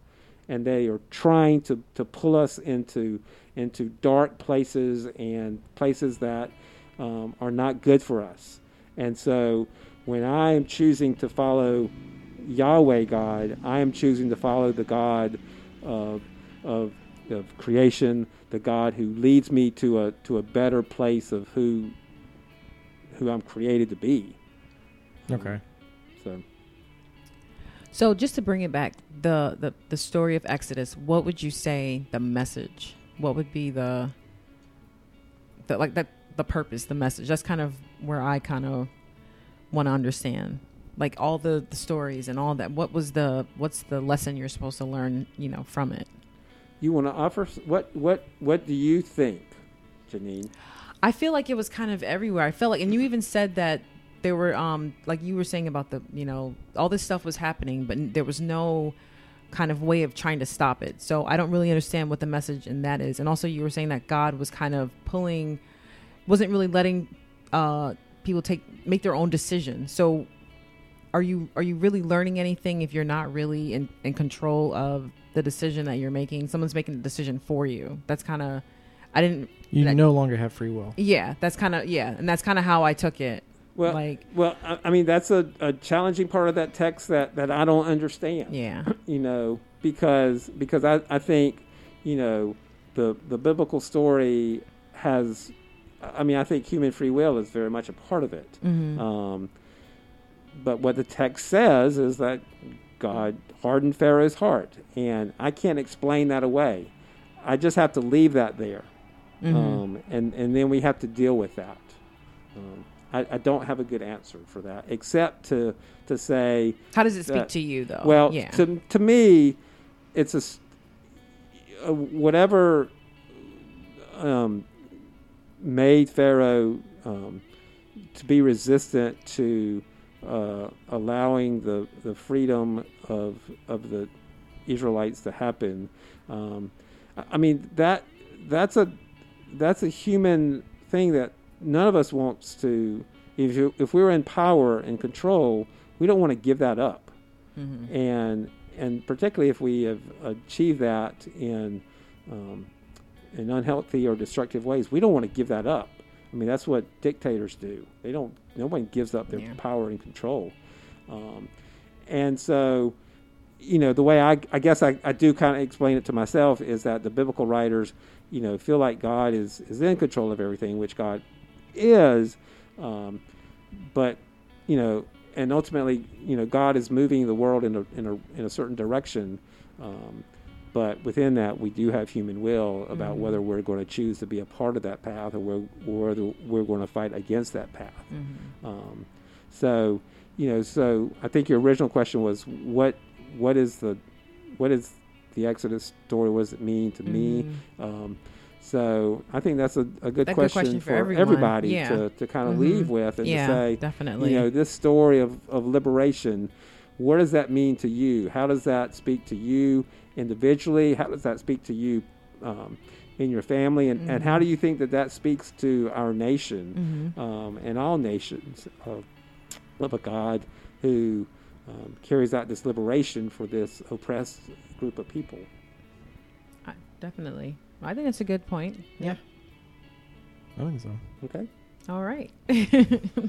and 0.48 0.64
they 0.64 0.86
are 0.86 1.00
trying 1.10 1.60
to, 1.62 1.82
to 1.94 2.04
pull 2.06 2.34
us 2.36 2.56
into, 2.58 3.20
into 3.54 3.90
dark 4.00 4.38
places 4.38 5.06
and 5.18 5.60
places 5.74 6.16
that 6.18 6.50
um, 6.98 7.34
are 7.42 7.50
not 7.50 7.82
good 7.82 8.02
for 8.02 8.22
us. 8.22 8.60
And 8.96 9.16
so 9.16 9.66
when 10.06 10.24
I 10.24 10.52
am 10.52 10.64
choosing 10.64 11.14
to 11.16 11.28
follow 11.28 11.90
Yahweh 12.48 13.04
God, 13.04 13.58
I 13.62 13.80
am 13.80 13.92
choosing 13.92 14.30
to 14.30 14.36
follow 14.36 14.72
the 14.72 14.84
God 14.84 15.38
of, 15.82 16.22
of, 16.64 16.92
of 17.30 17.58
creation, 17.58 18.26
the 18.50 18.58
God 18.58 18.94
who 18.94 19.08
leads 19.14 19.52
me 19.52 19.70
to 19.72 20.06
a, 20.06 20.12
to 20.24 20.38
a 20.38 20.42
better 20.42 20.82
place 20.82 21.30
of 21.30 21.46
who 21.48 21.90
who 23.16 23.30
I'm 23.30 23.42
created 23.42 23.90
to 23.90 23.96
be. 23.96 24.36
okay. 25.30 25.60
So 26.22 26.42
So 27.90 28.14
just 28.14 28.36
to 28.36 28.42
bring 28.42 28.62
it 28.62 28.70
back, 28.72 28.94
the, 29.22 29.56
the 29.58 29.74
the 29.88 29.96
story 29.96 30.36
of 30.36 30.46
Exodus. 30.46 30.96
What 30.96 31.24
would 31.24 31.42
you 31.42 31.50
say 31.50 32.06
the 32.12 32.20
message? 32.20 32.94
What 33.18 33.34
would 33.34 33.52
be 33.52 33.70
the 33.70 34.10
the 35.66 35.76
like 35.76 35.94
that 35.94 36.06
the 36.36 36.44
purpose, 36.44 36.84
the 36.84 36.94
message? 36.94 37.28
That's 37.28 37.42
kind 37.42 37.60
of 37.60 37.74
where 38.00 38.22
I 38.22 38.38
kind 38.38 38.64
of 38.64 38.88
want 39.72 39.86
to 39.86 39.92
understand. 39.92 40.60
Like 40.98 41.14
all 41.18 41.38
the, 41.38 41.64
the 41.70 41.76
stories 41.76 42.28
and 42.28 42.38
all 42.38 42.54
that. 42.56 42.72
What 42.72 42.92
was 42.92 43.12
the 43.12 43.46
what's 43.56 43.84
the 43.84 44.00
lesson 44.00 44.36
you're 44.36 44.48
supposed 44.48 44.78
to 44.78 44.84
learn? 44.84 45.26
You 45.36 45.48
know, 45.48 45.64
from 45.64 45.92
it. 45.92 46.08
you 46.80 46.92
want 46.92 47.06
to 47.06 47.12
offer 47.12 47.46
what 47.66 47.94
what 47.94 48.24
what 48.40 48.66
do 48.66 48.74
you 48.74 49.02
think, 49.02 49.42
Janine? 50.10 50.50
I 51.02 51.12
feel 51.12 51.32
like 51.32 51.48
it 51.48 51.56
was 51.56 51.68
kind 51.68 51.90
of 51.90 52.02
everywhere. 52.02 52.44
I 52.44 52.50
felt 52.50 52.70
like, 52.70 52.80
and 52.80 52.92
you 52.92 53.00
even 53.02 53.22
said 53.22 53.54
that 53.54 53.82
there 54.22 54.34
were, 54.34 54.54
um, 54.54 54.94
like 55.06 55.22
you 55.22 55.36
were 55.36 55.44
saying 55.44 55.68
about 55.68 55.90
the, 55.90 56.02
you 56.12 56.24
know, 56.24 56.56
all 56.76 56.88
this 56.88 57.02
stuff 57.02 57.24
was 57.24 57.36
happening, 57.36 57.84
but 57.84 58.14
there 58.14 58.24
was 58.24 58.40
no 58.40 58.94
kind 59.52 59.70
of 59.70 59.80
way 59.80 60.02
of 60.02 60.14
trying 60.14 60.40
to 60.40 60.46
stop 60.46 60.82
it. 60.82 61.00
So 61.00 61.24
I 61.24 61.36
don't 61.36 61.52
really 61.52 61.70
understand 61.70 62.10
what 62.10 62.18
the 62.18 62.26
message 62.26 62.66
in 62.66 62.82
that 62.82 63.00
is. 63.00 63.20
And 63.20 63.28
also, 63.28 63.46
you 63.46 63.62
were 63.62 63.70
saying 63.70 63.90
that 63.90 64.08
God 64.08 64.34
was 64.34 64.50
kind 64.50 64.74
of 64.74 64.90
pulling, 65.04 65.60
wasn't 66.26 66.50
really 66.50 66.66
letting 66.66 67.06
uh, 67.52 67.94
people 68.24 68.42
take 68.42 68.86
make 68.86 69.02
their 69.02 69.14
own 69.14 69.30
decision. 69.30 69.86
So 69.86 70.26
are 71.14 71.22
you 71.22 71.48
are 71.56 71.62
you 71.62 71.76
really 71.76 72.02
learning 72.02 72.38
anything 72.38 72.82
if 72.82 72.92
you're 72.92 73.04
not 73.04 73.32
really 73.32 73.74
in, 73.74 73.88
in 74.04 74.14
control 74.14 74.74
of 74.74 75.10
the 75.34 75.42
decision 75.42 75.86
that 75.86 75.96
you're 75.96 76.10
making? 76.10 76.48
Someone's 76.48 76.74
making 76.74 76.96
the 76.98 77.02
decision 77.02 77.38
for 77.38 77.66
you. 77.66 78.00
That's 78.06 78.22
kind 78.22 78.42
of 78.42 78.62
I 79.14 79.20
didn't 79.22 79.48
You 79.70 79.84
that- 79.84 79.94
no 79.96 80.10
longer 80.12 80.36
have 80.36 80.52
free 80.52 80.70
will. 80.70 80.94
yeah, 80.96 81.34
that's 81.40 81.56
kind 81.56 81.74
of 81.74 81.86
yeah, 81.86 82.14
and 82.18 82.28
that's 82.28 82.42
kind 82.42 82.58
of 82.58 82.64
how 82.64 82.84
I 82.84 82.92
took 82.92 83.20
it. 83.20 83.42
Well, 83.74 83.94
like 83.94 84.26
well, 84.34 84.56
I, 84.64 84.78
I 84.84 84.90
mean 84.90 85.06
that's 85.06 85.30
a, 85.30 85.50
a 85.60 85.72
challenging 85.72 86.28
part 86.28 86.48
of 86.48 86.56
that 86.56 86.74
text 86.74 87.08
that, 87.08 87.36
that 87.36 87.50
I 87.50 87.64
don't 87.64 87.86
understand. 87.86 88.54
yeah, 88.54 88.84
You 89.06 89.18
know, 89.20 89.60
because 89.82 90.48
because 90.50 90.84
I, 90.84 91.00
I 91.08 91.18
think 91.20 91.64
you 92.04 92.16
know 92.16 92.56
the 92.94 93.16
the 93.28 93.38
biblical 93.38 93.80
story 93.80 94.62
has. 94.92 95.52
I 96.00 96.22
mean, 96.22 96.36
I 96.36 96.44
think 96.44 96.64
human 96.66 96.92
free 96.92 97.10
will 97.10 97.38
is 97.38 97.50
very 97.50 97.70
much 97.70 97.88
a 97.88 97.92
part 97.92 98.22
of 98.24 98.32
it. 98.32 98.58
hmm 98.62 98.98
Um, 99.00 99.48
but 100.62 100.80
what 100.80 100.96
the 100.96 101.04
text 101.04 101.46
says 101.46 101.98
is 101.98 102.16
that 102.18 102.40
God 102.98 103.36
hardened 103.62 103.96
Pharaoh's 103.96 104.34
heart, 104.34 104.74
and 104.96 105.32
I 105.38 105.50
can't 105.50 105.78
explain 105.78 106.28
that 106.28 106.42
away. 106.42 106.90
I 107.44 107.56
just 107.56 107.76
have 107.76 107.92
to 107.92 108.00
leave 108.00 108.32
that 108.34 108.58
there, 108.58 108.84
hmm 109.40 109.54
um, 109.56 110.02
and 110.10 110.34
and 110.34 110.54
then 110.54 110.68
we 110.68 110.80
have 110.80 110.98
to 111.00 111.06
deal 111.06 111.36
with 111.36 111.54
that. 111.56 111.78
Um, 112.56 112.84
I, 113.12 113.26
I 113.30 113.38
don't 113.38 113.64
have 113.64 113.80
a 113.80 113.84
good 113.84 114.02
answer 114.02 114.38
for 114.46 114.60
that, 114.62 114.84
except 114.88 115.44
to 115.46 115.74
to 116.08 116.18
say, 116.18 116.74
how 116.94 117.02
does 117.04 117.16
it 117.16 117.24
speak 117.24 117.34
that- 117.36 117.48
to 117.50 117.60
you 117.60 117.84
though? 117.84 118.02
well, 118.04 118.32
yeah, 118.34 118.50
to 118.52 118.80
to 118.88 118.98
me, 118.98 119.56
it's 120.14 120.34
a, 120.34 120.42
uh, 121.88 121.92
whatever 121.92 122.88
um, 124.16 124.64
made 125.60 126.10
Pharaoh 126.10 126.80
um, 127.04 127.40
to 128.14 128.24
be 128.24 128.40
resistant 128.40 129.24
to 129.26 129.82
uh, 130.26 130.68
allowing 130.88 131.60
the 131.62 131.86
the 132.02 132.14
freedom 132.14 132.84
of 133.08 133.38
of 133.68 133.90
the 133.90 134.08
Israelites 134.66 135.20
to 135.22 135.30
happen. 135.32 135.88
Um, 136.28 136.70
I- 137.16 137.36
mean 137.38 137.70
that 137.76 138.04
that's 138.48 138.76
a 138.76 138.92
that's 139.54 139.82
a 139.82 139.88
human 139.88 140.62
thing 140.88 141.12
that 141.12 141.32
none 141.60 141.86
of 141.88 141.96
us 141.96 142.12
wants 142.12 142.54
to. 142.56 143.04
If 143.36 143.54
you, 143.56 143.72
if 143.78 143.94
we're 143.94 144.10
in 144.10 144.24
power 144.24 144.80
and 144.80 145.00
control, 145.00 145.68
we 146.00 146.06
don't 146.08 146.18
want 146.20 146.32
to 146.32 146.36
give 146.36 146.58
that 146.58 146.78
up 146.78 147.10
hmm 147.54 147.84
and 147.92 148.50
and 148.76 149.06
particularly 149.06 149.48
if 149.50 149.60
we 149.60 149.82
have 149.82 150.00
achieved 150.24 150.78
that 150.80 151.26
in 151.38 151.82
um, 152.30 152.66
in 153.36 153.50
unhealthy 153.50 154.06
or 154.06 154.14
destructive 154.16 154.64
ways, 154.64 154.90
we 154.92 155.00
don't 155.00 155.12
want 155.12 155.24
to 155.24 155.28
give 155.28 155.48
that 155.48 155.66
up. 155.66 155.88
I 156.32 156.36
mean, 156.36 156.48
that's 156.48 156.66
what 156.66 156.84
dictators 157.00 157.54
do. 157.56 157.86
They 158.02 158.12
don't. 158.12 158.34
Nobody 158.56 158.84
gives 158.84 159.14
up 159.14 159.28
their 159.28 159.40
Yeah. 159.40 159.54
power 159.56 159.88
and 159.88 160.00
control. 160.00 160.52
Um, 161.08 161.48
and 162.08 162.38
so, 162.38 162.92
you 163.60 163.78
know, 163.78 163.92
the 163.92 164.02
way 164.02 164.20
I, 164.20 164.38
I 164.52 164.58
guess 164.58 164.82
I, 164.82 164.98
I 165.04 165.12
do 165.12 165.32
kind 165.32 165.56
of 165.56 165.62
explain 165.62 165.96
it 165.96 166.04
to 166.06 166.12
myself 166.12 166.60
is 166.60 166.82
that 166.82 167.02
the 167.02 167.10
biblical 167.10 167.46
writers, 167.46 167.92
you 168.30 168.40
know, 168.40 168.58
feel 168.58 168.78
like 168.78 169.00
God 169.00 169.32
is 169.34 169.60
is 169.62 169.80
in 169.80 169.96
control 169.96 170.30
of 170.32 170.40
everything, 170.40 170.78
which 170.78 170.96
God 170.96 171.22
is. 171.74 172.36
Um, 172.78 173.20
but 173.94 174.16
you 174.66 174.76
know, 174.76 175.04
and 175.36 175.52
ultimately, 175.52 176.04
you 176.20 176.36
know, 176.36 176.44
God 176.46 176.76
is 176.76 176.90
moving 176.90 177.26
the 177.26 177.34
world 177.34 177.64
in 177.64 177.76
a 177.76 177.84
in 177.96 178.06
a 178.06 178.38
in 178.38 178.44
a 178.44 178.50
certain 178.50 178.74
direction. 178.76 179.38
Um, 179.82 180.24
but 180.72 181.02
within 181.04 181.34
that, 181.34 181.58
we 181.60 181.70
do 181.70 181.90
have 181.90 182.08
human 182.10 182.42
will 182.42 182.86
about 182.88 183.16
Mhm. 183.16 183.20
whether 183.20 183.40
we're 183.40 183.62
going 183.62 183.78
to 183.78 183.84
choose 183.84 184.18
to 184.18 184.26
be 184.26 184.40
a 184.40 184.44
part 184.44 184.76
of 184.76 184.82
that 184.82 185.02
path 185.02 185.34
or 185.34 185.38
whether, 185.40 186.32
we're 186.46 186.64
going 186.64 186.80
to 186.80 186.86
fight 186.86 187.14
against 187.14 187.52
that 187.54 187.72
path. 187.72 188.04
hmm 188.10 188.66
Um, 188.66 189.06
so, 189.50 190.00
you 190.36 190.48
know, 190.50 190.62
so 190.62 191.10
I 191.22 191.28
think 191.28 191.48
your 191.48 191.60
original 191.60 191.88
question 191.88 192.22
was 192.22 192.46
what 192.46 192.96
what 193.36 193.56
is 193.56 193.76
the 193.78 193.96
what 194.56 194.70
is 194.70 194.92
the 195.34 195.46
Exodus 195.46 195.92
story? 196.06 196.30
What 196.30 196.40
does 196.40 196.52
it 196.54 196.60
mean 196.60 196.90
to 196.92 197.02
me? 197.02 197.44
Um, 197.78 198.16
so 198.60 199.22
I 199.32 199.40
think 199.40 199.56
that's 199.56 199.76
a, 199.76 199.86
a 200.02 200.10
good, 200.10 200.26
question 200.26 200.48
question 200.48 200.80
for 200.80 201.04
for, 201.04 201.12
everybody 201.12 201.68
Yeah. 201.70 201.88
to, 201.96 202.10
to 202.10 202.26
kind 202.26 202.48
of 202.48 202.56
Mhm. 202.56 202.58
leave 202.60 202.88
with 202.90 203.18
and 203.18 203.28
yeah, 203.28 203.46
to 203.46 203.52
say, 203.52 203.76
definitely. 203.76 204.32
you 204.32 204.38
know, 204.38 204.50
this 204.50 204.68
story 204.68 205.20
of, 205.20 205.38
of 205.48 205.66
liberation, 205.66 206.48
what 206.98 207.18
does 207.18 207.30
that 207.30 207.50
mean 207.50 207.76
to 207.76 207.88
you? 207.88 208.28
How 208.28 208.46
does 208.48 208.64
that 208.64 208.94
speak 208.96 209.24
to 209.26 209.36
you 209.36 209.84
individually? 210.18 210.94
How 210.94 211.04
does 211.04 211.22
that 211.22 211.38
speak 211.38 211.62
to 211.64 211.74
you 211.74 212.02
um, 212.42 212.76
in 213.18 213.30
your 213.30 213.42
family? 213.42 213.88
And, 213.88 214.10
and 214.10 214.22
how 214.22 214.38
do 214.38 214.44
you 214.44 214.56
think 214.56 214.78
that 214.80 214.90
that 214.90 215.12
speaks 215.12 215.52
to 215.58 215.90
our 215.94 216.12
nation 216.12 217.12
hmm 217.14 217.20
um, 217.20 217.58
and 217.64 217.78
all 217.78 217.98
nations 217.98 218.68
of, 218.84 219.04
of 219.80 219.92
a 219.92 219.98
God 219.98 220.44
who 220.82 221.26
um, 221.68 221.96
carries 222.02 222.34
out 222.34 222.48
this 222.48 222.64
liberation 222.66 223.28
for 223.28 223.46
this 223.46 223.82
oppressed 223.90 224.40
group 224.78 224.98
of 224.98 225.08
people? 225.08 225.38
I- 226.66 226.74
definitely. 227.00 227.56
I 227.82 227.94
think 227.94 228.06
that's 228.06 228.20
a 228.20 228.24
good 228.24 228.46
point. 228.46 228.84
Yeah. 228.98 229.14
I 230.58 230.64
think 230.64 230.80
so. 230.80 230.90
Okay. 231.24 231.48
All 231.88 232.02
right. 232.02 232.30
So 232.48 233.28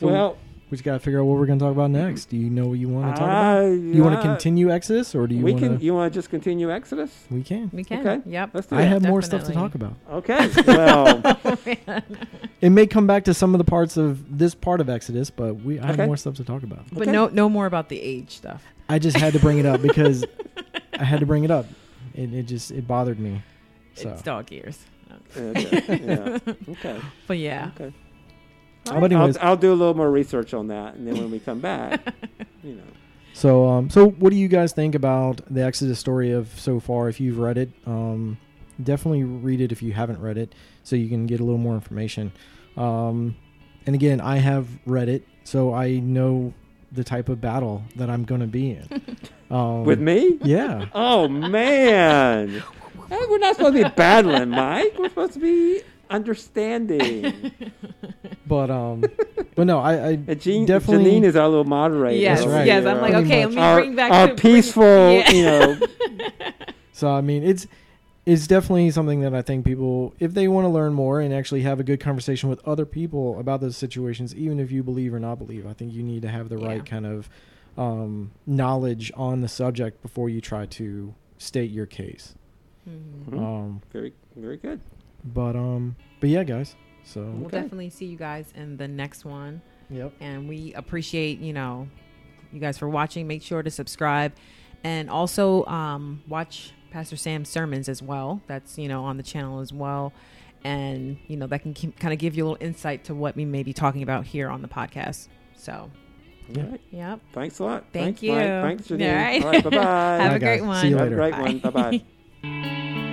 well, 0.06 0.38
we 0.70 0.76
just 0.76 0.84
got 0.84 0.94
to 0.94 0.98
figure 0.98 1.20
out 1.20 1.24
what 1.26 1.38
we're 1.38 1.46
going 1.46 1.58
to 1.60 1.64
talk 1.64 1.72
about 1.72 1.90
next. 1.90 2.24
Do 2.26 2.36
you 2.36 2.50
know 2.50 2.66
what 2.66 2.74
you 2.78 2.88
want 2.88 3.14
to 3.14 3.20
talk 3.20 3.28
about? 3.28 3.58
uh, 3.58 3.66
You 3.68 4.02
want 4.02 4.16
to 4.16 4.22
continue 4.22 4.70
Exodus, 4.72 5.14
or 5.14 5.26
do 5.28 5.34
you 5.36 5.44
we 5.44 5.52
want 5.52 5.62
can. 5.64 5.78
to? 5.78 5.84
You 5.84 5.94
want 5.94 6.12
to 6.12 6.16
just 6.18 6.28
continue 6.28 6.72
Exodus? 6.72 7.10
We 7.30 7.42
can. 7.44 7.70
we 7.72 7.84
can. 7.84 8.06
Okay. 8.06 8.28
Yep. 8.30 8.50
Let's 8.52 8.66
do 8.66 8.76
I 8.76 8.82
that. 8.82 8.88
have 8.88 9.02
more 9.02 9.22
stuff 9.22 9.44
to 9.44 9.52
talk 9.52 9.74
about. 9.74 9.94
Okay. 10.10 10.50
Well. 10.66 11.22
It 12.62 12.70
may 12.70 12.86
come 12.86 13.06
back 13.06 13.24
to 13.24 13.34
some 13.34 13.54
of 13.54 13.58
the 13.58 13.64
parts 13.64 13.96
of 13.98 14.38
this 14.38 14.54
part 14.54 14.80
of 14.80 14.88
Exodus, 14.88 15.28
but 15.30 15.56
we 15.56 15.78
I 15.78 15.86
have 15.88 15.98
more 16.06 16.16
stuff 16.16 16.36
to 16.36 16.44
talk 16.44 16.62
about. 16.62 16.84
But 16.90 17.02
Okay. 17.02 17.12
no, 17.12 17.28
no 17.28 17.48
more 17.50 17.66
about 17.66 17.90
the 17.90 18.00
age 18.00 18.30
stuff. 18.30 18.64
I 18.88 18.98
just 18.98 19.16
had 19.18 19.34
to 19.34 19.38
bring 19.38 19.58
it 19.58 19.66
up 19.66 19.82
because 19.82 20.24
I 20.98 21.04
had 21.04 21.20
to 21.20 21.26
bring 21.26 21.44
it 21.44 21.50
up. 21.50 21.66
It, 22.14 22.32
it 22.32 22.42
just 22.44 22.70
it 22.70 22.88
bothered 22.88 23.20
me. 23.20 23.42
So, 23.94 24.08
It's 24.08 24.22
dog 24.22 24.50
ears. 24.52 24.78
okay. 25.36 26.00
Yeah. 26.04 26.38
Okay. 26.70 27.00
But 27.26 27.38
yeah. 27.38 27.70
Okay. 27.78 27.92
How 28.86 28.98
about 28.98 29.12
anyways? 29.12 29.36
I'll, 29.38 29.50
I'll 29.50 29.56
do 29.56 29.72
a 29.72 29.74
little 29.74 29.94
more 29.94 30.10
research 30.10 30.54
on 30.54 30.68
that, 30.68 30.94
and 30.94 31.06
then 31.06 31.14
when 31.16 31.30
we 31.30 31.38
come 31.38 31.60
back, 31.60 32.14
you 32.62 32.74
know. 32.74 32.82
So, 33.32 33.68
um, 33.68 33.90
so 33.90 34.08
what 34.08 34.30
do 34.30 34.36
you 34.36 34.48
guys 34.48 34.72
think 34.72 34.94
about 34.94 35.40
the 35.52 35.62
Exodus 35.62 35.98
story 35.98 36.32
of 36.32 36.48
so 36.58 36.80
far? 36.80 37.08
If 37.08 37.20
you've 37.20 37.38
read 37.38 37.58
it, 37.58 37.70
um, 37.84 38.38
definitely 38.82 39.24
read 39.24 39.60
it 39.60 39.72
if 39.72 39.82
you 39.82 39.92
haven't 39.92 40.20
read 40.20 40.38
it, 40.38 40.54
so 40.84 40.96
you 40.96 41.08
can 41.08 41.26
get 41.26 41.40
a 41.40 41.44
little 41.44 41.58
more 41.58 41.74
information. 41.74 42.32
Um, 42.76 43.36
and 43.84 43.94
again, 43.94 44.20
I 44.20 44.36
have 44.36 44.68
read 44.86 45.08
it, 45.08 45.26
so 45.44 45.74
I 45.74 45.98
know 45.98 46.54
the 46.92 47.04
type 47.04 47.28
of 47.28 47.40
battle 47.40 47.82
that 47.96 48.08
I'm 48.08 48.24
going 48.24 48.40
to 48.40 48.46
be 48.46 48.70
in. 48.70 49.16
Um, 49.48 49.84
With 49.84 50.00
me? 50.00 50.40
Yeah. 50.42 50.86
Oh 50.92 51.28
man! 51.28 52.64
Hey, 53.08 53.20
we're 53.30 53.38
not 53.38 53.54
supposed 53.54 53.76
to 53.76 53.84
be 53.84 53.88
battling, 53.94 54.48
Mike. 54.50 54.92
We're 54.98 55.08
supposed 55.08 55.34
to 55.34 55.38
be 55.38 55.82
understanding. 56.10 57.52
But 58.48 58.70
um, 58.70 59.02
but 59.56 59.66
no, 59.66 59.80
I, 59.80 59.92
I 59.94 60.08
And 60.10 60.40
Jean, 60.40 60.66
definitely 60.66 61.10
Janine 61.10 61.24
is 61.24 61.34
our 61.34 61.48
little 61.48 61.64
moderator. 61.64 62.16
Yes. 62.16 62.46
Right. 62.46 62.64
Yes. 62.64 62.86
I'm 62.86 63.00
like, 63.00 63.12
Pretty 63.12 63.26
okay, 63.26 63.44
much. 63.46 63.54
let 63.54 63.56
me 63.56 63.60
our, 63.60 63.76
bring 63.80 63.96
back 63.96 64.12
our 64.12 64.28
to 64.28 64.34
bring- 64.34 64.54
peaceful, 64.54 64.84
Yeah. 64.84 65.30
you 65.32 65.42
know. 65.42 65.80
So 66.92 67.10
I 67.10 67.20
mean, 67.22 67.42
it's 67.42 67.66
it's 68.24 68.46
definitely 68.46 68.90
something 68.92 69.20
that 69.22 69.34
I 69.34 69.42
think 69.42 69.64
people, 69.66 70.14
if 70.20 70.32
they 70.32 70.46
want 70.48 70.64
to 70.64 70.68
learn 70.68 70.94
more 70.94 71.20
and 71.20 71.34
actually 71.34 71.62
have 71.62 71.80
a 71.80 71.82
good 71.84 71.98
conversation 72.00 72.48
with 72.48 72.60
other 72.66 72.86
people 72.86 73.38
about 73.40 73.60
those 73.60 73.76
situations, 73.76 74.32
even 74.34 74.60
if 74.60 74.70
you 74.70 74.82
believe 74.84 75.12
or 75.12 75.18
not 75.20 75.38
believe, 75.38 75.66
I 75.66 75.72
think 75.72 75.92
you 75.92 76.02
need 76.04 76.22
to 76.22 76.28
have 76.28 76.48
the 76.48 76.56
Yeah. 76.58 76.68
right 76.68 76.86
kind 76.86 77.04
of 77.04 77.28
um, 77.76 78.30
knowledge 78.46 79.10
on 79.16 79.40
the 79.42 79.48
subject 79.48 80.00
before 80.02 80.28
you 80.30 80.40
try 80.40 80.66
to 80.66 81.14
state 81.38 81.70
your 81.72 81.86
case. 81.86 82.34
Mhm. 82.88 83.36
Um, 83.38 83.82
Very, 83.92 84.12
very 84.36 84.56
good. 84.56 84.80
But 85.26 85.56
um, 85.56 85.96
but 86.20 86.30
yeah, 86.30 86.44
guys. 86.44 86.74
So 87.04 87.20
We'll 87.22 87.46
Okay. 87.46 87.60
definitely 87.60 87.90
see 87.90 88.06
you 88.06 88.16
guys 88.16 88.52
in 88.56 88.76
the 88.76 88.88
next 88.88 89.24
one. 89.24 89.60
yep. 89.90 90.12
and 90.20 90.48
we 90.48 90.72
appreciate 90.74 91.38
you 91.38 91.52
know 91.52 91.86
you 92.52 92.58
guys 92.60 92.76
for 92.78 92.88
watching 92.88 93.26
make 93.28 93.42
sure 93.42 93.62
to 93.62 93.70
subscribe 93.70 94.32
and 94.82 95.08
also 95.08 95.64
um, 95.66 96.22
watch 96.28 96.72
pastor 96.90 97.16
sam's 97.16 97.48
sermons 97.48 97.88
as 97.88 98.02
well 98.02 98.40
that's 98.48 98.78
you 98.78 98.88
know 98.88 99.04
on 99.04 99.16
the 99.16 99.22
channel 99.22 99.60
as 99.60 99.72
well 99.72 100.12
and 100.64 101.16
you 101.28 101.36
know 101.36 101.46
that 101.46 101.60
can 101.62 101.74
kind 101.74 102.12
of 102.12 102.18
give 102.18 102.36
you 102.36 102.44
a 102.44 102.46
little 102.48 102.66
insight 102.66 103.04
to 103.04 103.14
what 103.14 103.36
we 103.36 103.44
may 103.44 103.62
be 103.62 103.72
talking 103.72 104.02
about 104.02 104.24
here 104.26 104.48
on 104.48 104.60
the 104.62 104.68
podcast 104.68 105.28
so 105.54 105.88
Yeah. 106.48 106.62
All 106.64 106.70
right. 106.70 106.80
yep 106.90 107.20
Thanks 107.32 107.58
a 107.60 107.64
lot. 107.64 107.84
Thank 107.92 108.18
Thanks, 108.18 108.22
you. 108.24 108.32
Mike. 108.32 108.62
Thanks, 108.62 108.88
Janine. 108.88 109.10
All 109.10 109.16
right. 109.24 109.44
All 109.44 109.50
right. 109.52 109.64
Bye 109.64 109.70
bye. 109.70 109.76
have 110.22 110.30
Bye, 110.32 110.36
a 110.36 110.38
great 110.40 110.62
one 110.64 110.80
See 110.82 110.88
you 110.88 110.96
later. 110.96 111.20
Have 111.22 111.32
later. 111.32 111.36
a 111.36 111.60
great 111.60 111.62
one. 111.62 111.72
Bye 111.72 112.00
bye. 112.42 113.02